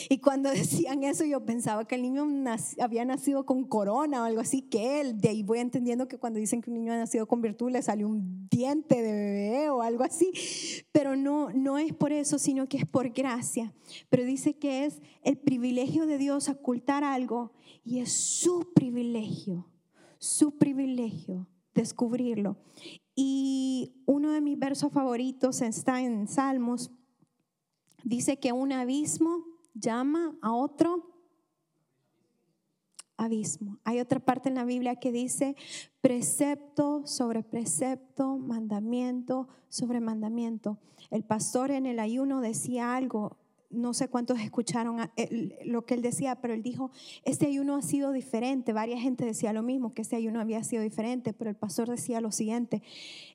Y 0.09 0.19
cuando 0.19 0.49
decían 0.51 1.03
eso 1.03 1.23
yo 1.25 1.45
pensaba 1.45 1.85
que 1.85 1.95
el 1.95 2.01
niño 2.01 2.25
había 2.79 3.05
nacido 3.05 3.45
con 3.45 3.63
corona 3.63 4.21
o 4.21 4.25
algo 4.25 4.41
así, 4.41 4.61
que 4.63 5.01
él, 5.01 5.19
de 5.19 5.29
ahí 5.29 5.43
voy 5.43 5.59
entendiendo 5.59 6.07
que 6.07 6.17
cuando 6.17 6.39
dicen 6.39 6.61
que 6.61 6.69
un 6.69 6.77
niño 6.77 6.93
ha 6.93 6.97
nacido 6.97 7.27
con 7.27 7.41
virtud 7.41 7.71
le 7.71 7.81
salió 7.81 8.07
un 8.07 8.47
diente 8.49 9.01
de 9.01 9.11
bebé 9.11 9.69
o 9.69 9.81
algo 9.81 10.03
así, 10.03 10.31
pero 10.91 11.15
no, 11.15 11.51
no 11.51 11.77
es 11.77 11.93
por 11.93 12.11
eso, 12.11 12.39
sino 12.39 12.67
que 12.67 12.77
es 12.77 12.85
por 12.85 13.09
gracia. 13.09 13.73
Pero 14.09 14.23
dice 14.23 14.57
que 14.57 14.85
es 14.85 15.01
el 15.23 15.37
privilegio 15.37 16.05
de 16.05 16.17
Dios 16.17 16.49
ocultar 16.49 17.03
algo 17.03 17.53
y 17.83 17.99
es 17.99 18.11
su 18.11 18.71
privilegio, 18.73 19.67
su 20.17 20.57
privilegio 20.57 21.47
descubrirlo. 21.73 22.57
Y 23.15 24.03
uno 24.05 24.31
de 24.31 24.41
mis 24.41 24.57
versos 24.57 24.91
favoritos 24.91 25.61
está 25.61 26.01
en 26.01 26.27
Salmos. 26.27 26.91
Dice 28.03 28.39
que 28.39 28.51
un 28.51 28.71
abismo 28.71 29.45
llama 29.73 30.35
a 30.41 30.53
otro 30.53 31.11
abismo. 33.17 33.79
Hay 33.83 33.99
otra 33.99 34.19
parte 34.19 34.49
en 34.49 34.55
la 34.55 34.65
Biblia 34.65 34.95
que 34.95 35.11
dice 35.11 35.55
precepto 36.01 37.05
sobre 37.05 37.43
precepto, 37.43 38.37
mandamiento 38.37 39.47
sobre 39.69 39.99
mandamiento. 39.99 40.79
El 41.11 41.23
pastor 41.23 41.71
en 41.71 41.85
el 41.85 41.99
ayuno 41.99 42.41
decía 42.41 42.95
algo 42.95 43.37
no 43.71 43.93
sé 43.93 44.07
cuántos 44.07 44.39
escucharon 44.39 44.97
lo 45.65 45.85
que 45.85 45.93
él 45.93 46.01
decía, 46.01 46.35
pero 46.41 46.53
él 46.53 46.61
dijo, 46.61 46.91
este 47.23 47.47
ayuno 47.47 47.75
ha 47.75 47.81
sido 47.81 48.11
diferente. 48.11 48.73
Varias 48.73 49.01
gente 49.01 49.25
decía 49.25 49.53
lo 49.53 49.63
mismo, 49.63 49.93
que 49.93 50.01
este 50.01 50.15
ayuno 50.15 50.39
había 50.39 50.63
sido 50.63 50.83
diferente, 50.83 51.33
pero 51.33 51.49
el 51.49 51.55
pastor 51.55 51.89
decía 51.89 52.21
lo 52.21 52.31
siguiente, 52.31 52.81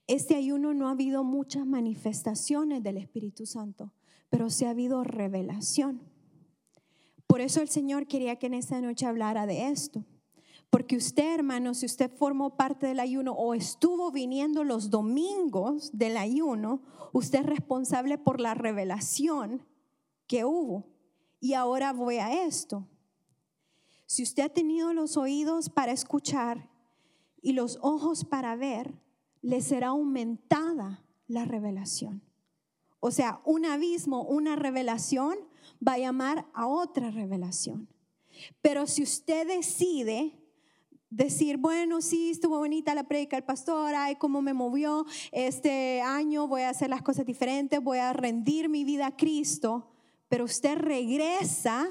este 0.07 0.35
ayuno 0.35 0.75
no 0.75 0.89
ha 0.89 0.93
habido 0.93 1.25
muchas 1.25 1.67
manifestaciones 1.67 2.83
del 2.83 2.99
Espíritu 2.99 3.47
Santo, 3.47 3.93
pero 4.29 4.51
sí 4.51 4.65
ha 4.65 4.71
habido 4.71 5.05
revelación. 5.05 6.03
Por 7.27 7.41
eso 7.41 7.61
el 7.61 7.69
Señor 7.69 8.07
quería 8.07 8.37
que 8.37 8.47
en 8.47 8.55
esta 8.55 8.81
noche 8.81 9.07
hablara 9.07 9.47
de 9.47 9.69
esto. 9.69 10.05
Porque 10.71 10.97
usted, 10.97 11.35
hermano, 11.35 11.75
si 11.75 11.87
usted 11.87 12.11
formó 12.11 12.57
parte 12.57 12.87
del 12.87 13.01
ayuno 13.01 13.33
o 13.33 13.55
estuvo 13.55 14.11
viniendo 14.11 14.65
los 14.65 14.91
domingos 14.91 15.91
del 15.97 16.17
ayuno, 16.17 16.83
usted 17.13 17.41
es 17.41 17.47
responsable 17.47 18.19
por 18.19 18.41
la 18.41 18.55
revelación 18.55 19.63
que 20.27 20.45
hubo. 20.45 20.87
Y 21.41 21.55
ahora 21.55 21.93
voy 21.93 22.17
a 22.17 22.45
esto. 22.47 22.87
Si 24.07 24.23
usted 24.23 24.45
ha 24.45 24.49
tenido 24.49 24.93
los 24.93 25.17
oídos 25.17 25.69
para 25.69 25.93
escuchar 25.93 26.71
y 27.43 27.53
los 27.53 27.79
ojos 27.83 28.25
para 28.25 28.57
ver, 28.57 28.95
le 29.43 29.61
será 29.61 29.89
aumentada 29.89 31.05
la 31.27 31.45
revelación. 31.45 32.23
O 33.01 33.11
sea, 33.11 33.41
un 33.45 33.65
abismo, 33.65 34.23
una 34.23 34.57
revelación 34.57 35.37
va 35.87 35.95
a 35.95 35.99
llamar 35.99 36.47
a 36.55 36.67
otra 36.67 37.11
revelación. 37.11 37.89
Pero 38.63 38.87
si 38.87 39.03
usted 39.03 39.47
decide 39.47 40.39
decir, 41.11 41.57
bueno, 41.57 42.01
sí, 42.01 42.31
estuvo 42.31 42.59
bonita 42.59 42.95
la 42.95 43.05
predica 43.05 43.37
del 43.37 43.45
pastor, 43.45 43.95
ay, 43.95 44.17
cómo 44.17 44.43
me 44.43 44.53
movió, 44.53 45.07
este 45.33 46.01
año 46.01 46.49
voy 46.49 46.63
a 46.63 46.71
hacer 46.71 46.91
las 46.91 47.03
cosas 47.03 47.25
diferentes, 47.25 47.83
voy 47.83 47.99
a 47.99 48.13
rendir 48.13 48.69
mi 48.69 48.85
vida 48.85 49.07
a 49.07 49.17
Cristo, 49.17 49.96
pero 50.29 50.45
usted 50.45 50.77
regresa 50.77 51.89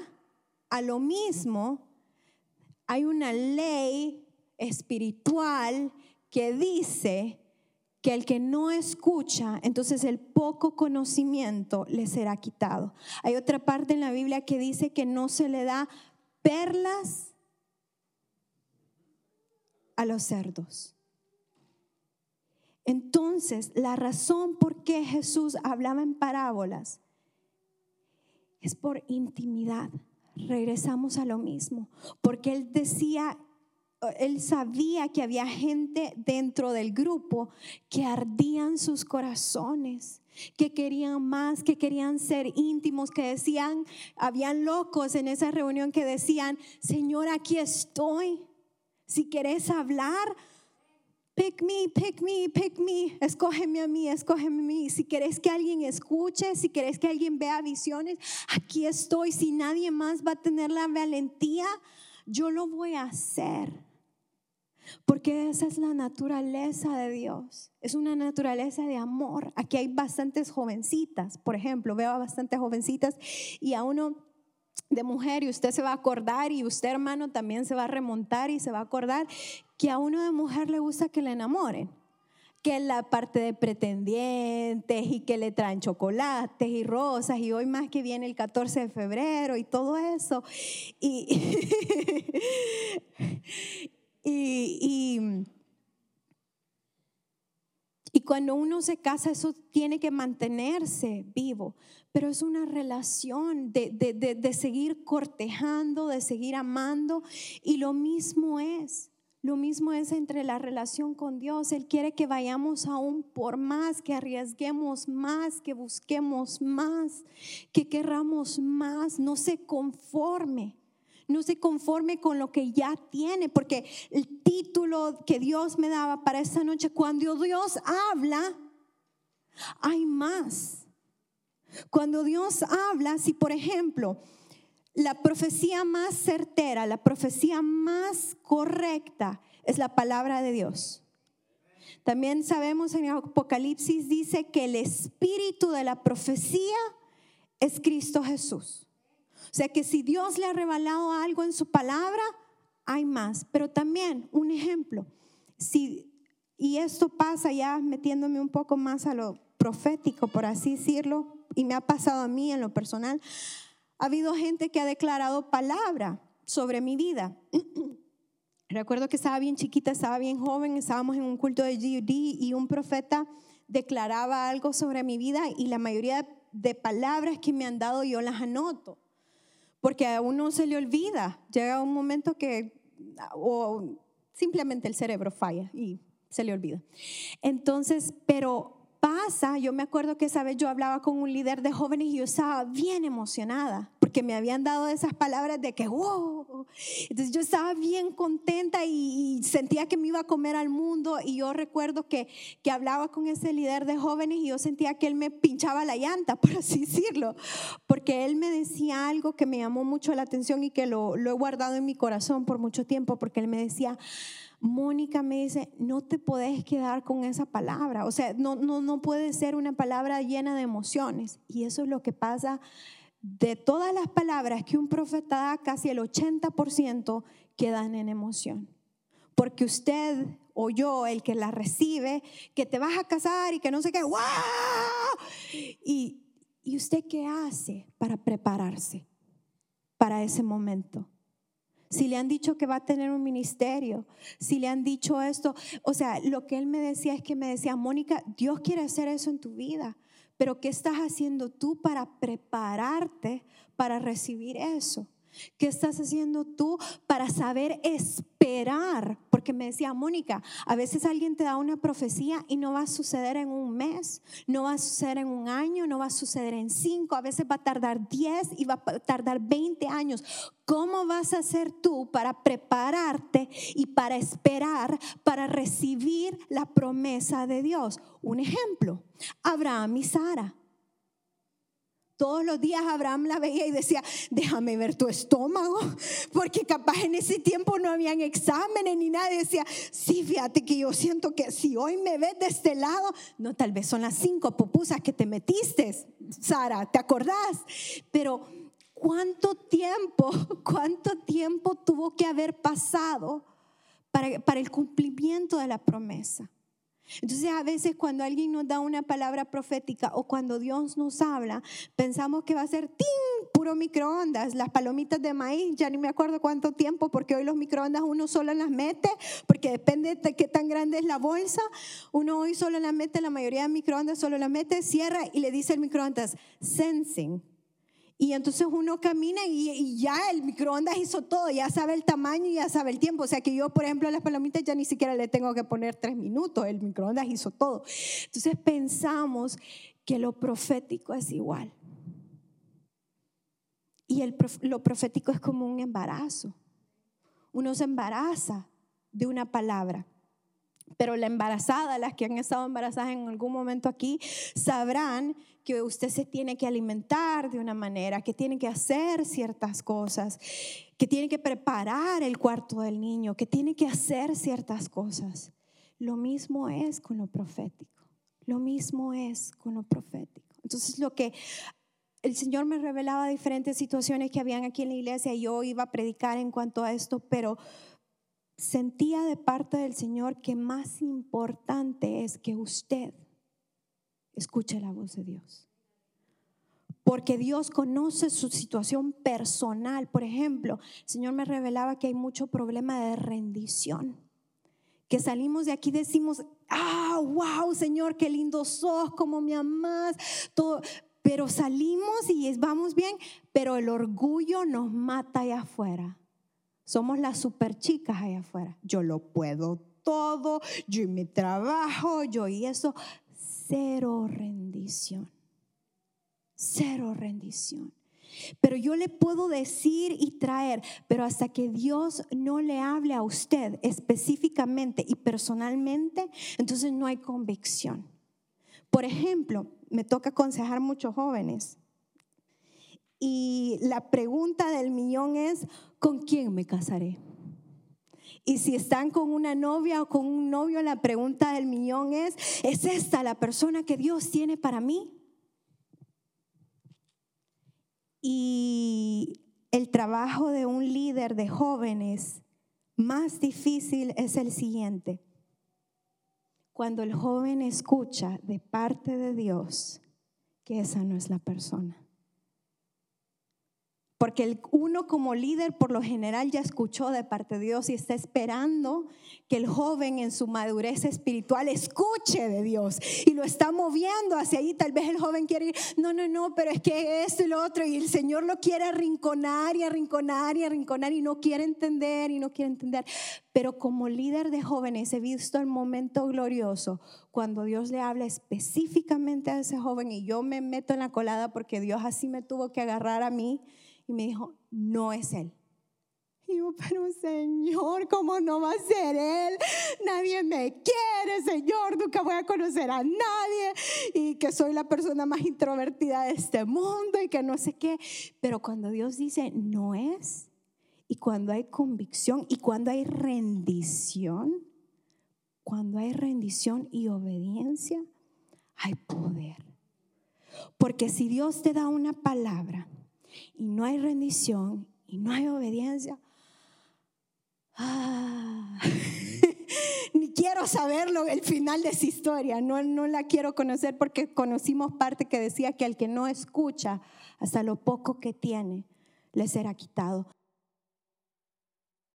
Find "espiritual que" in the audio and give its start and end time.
4.58-6.52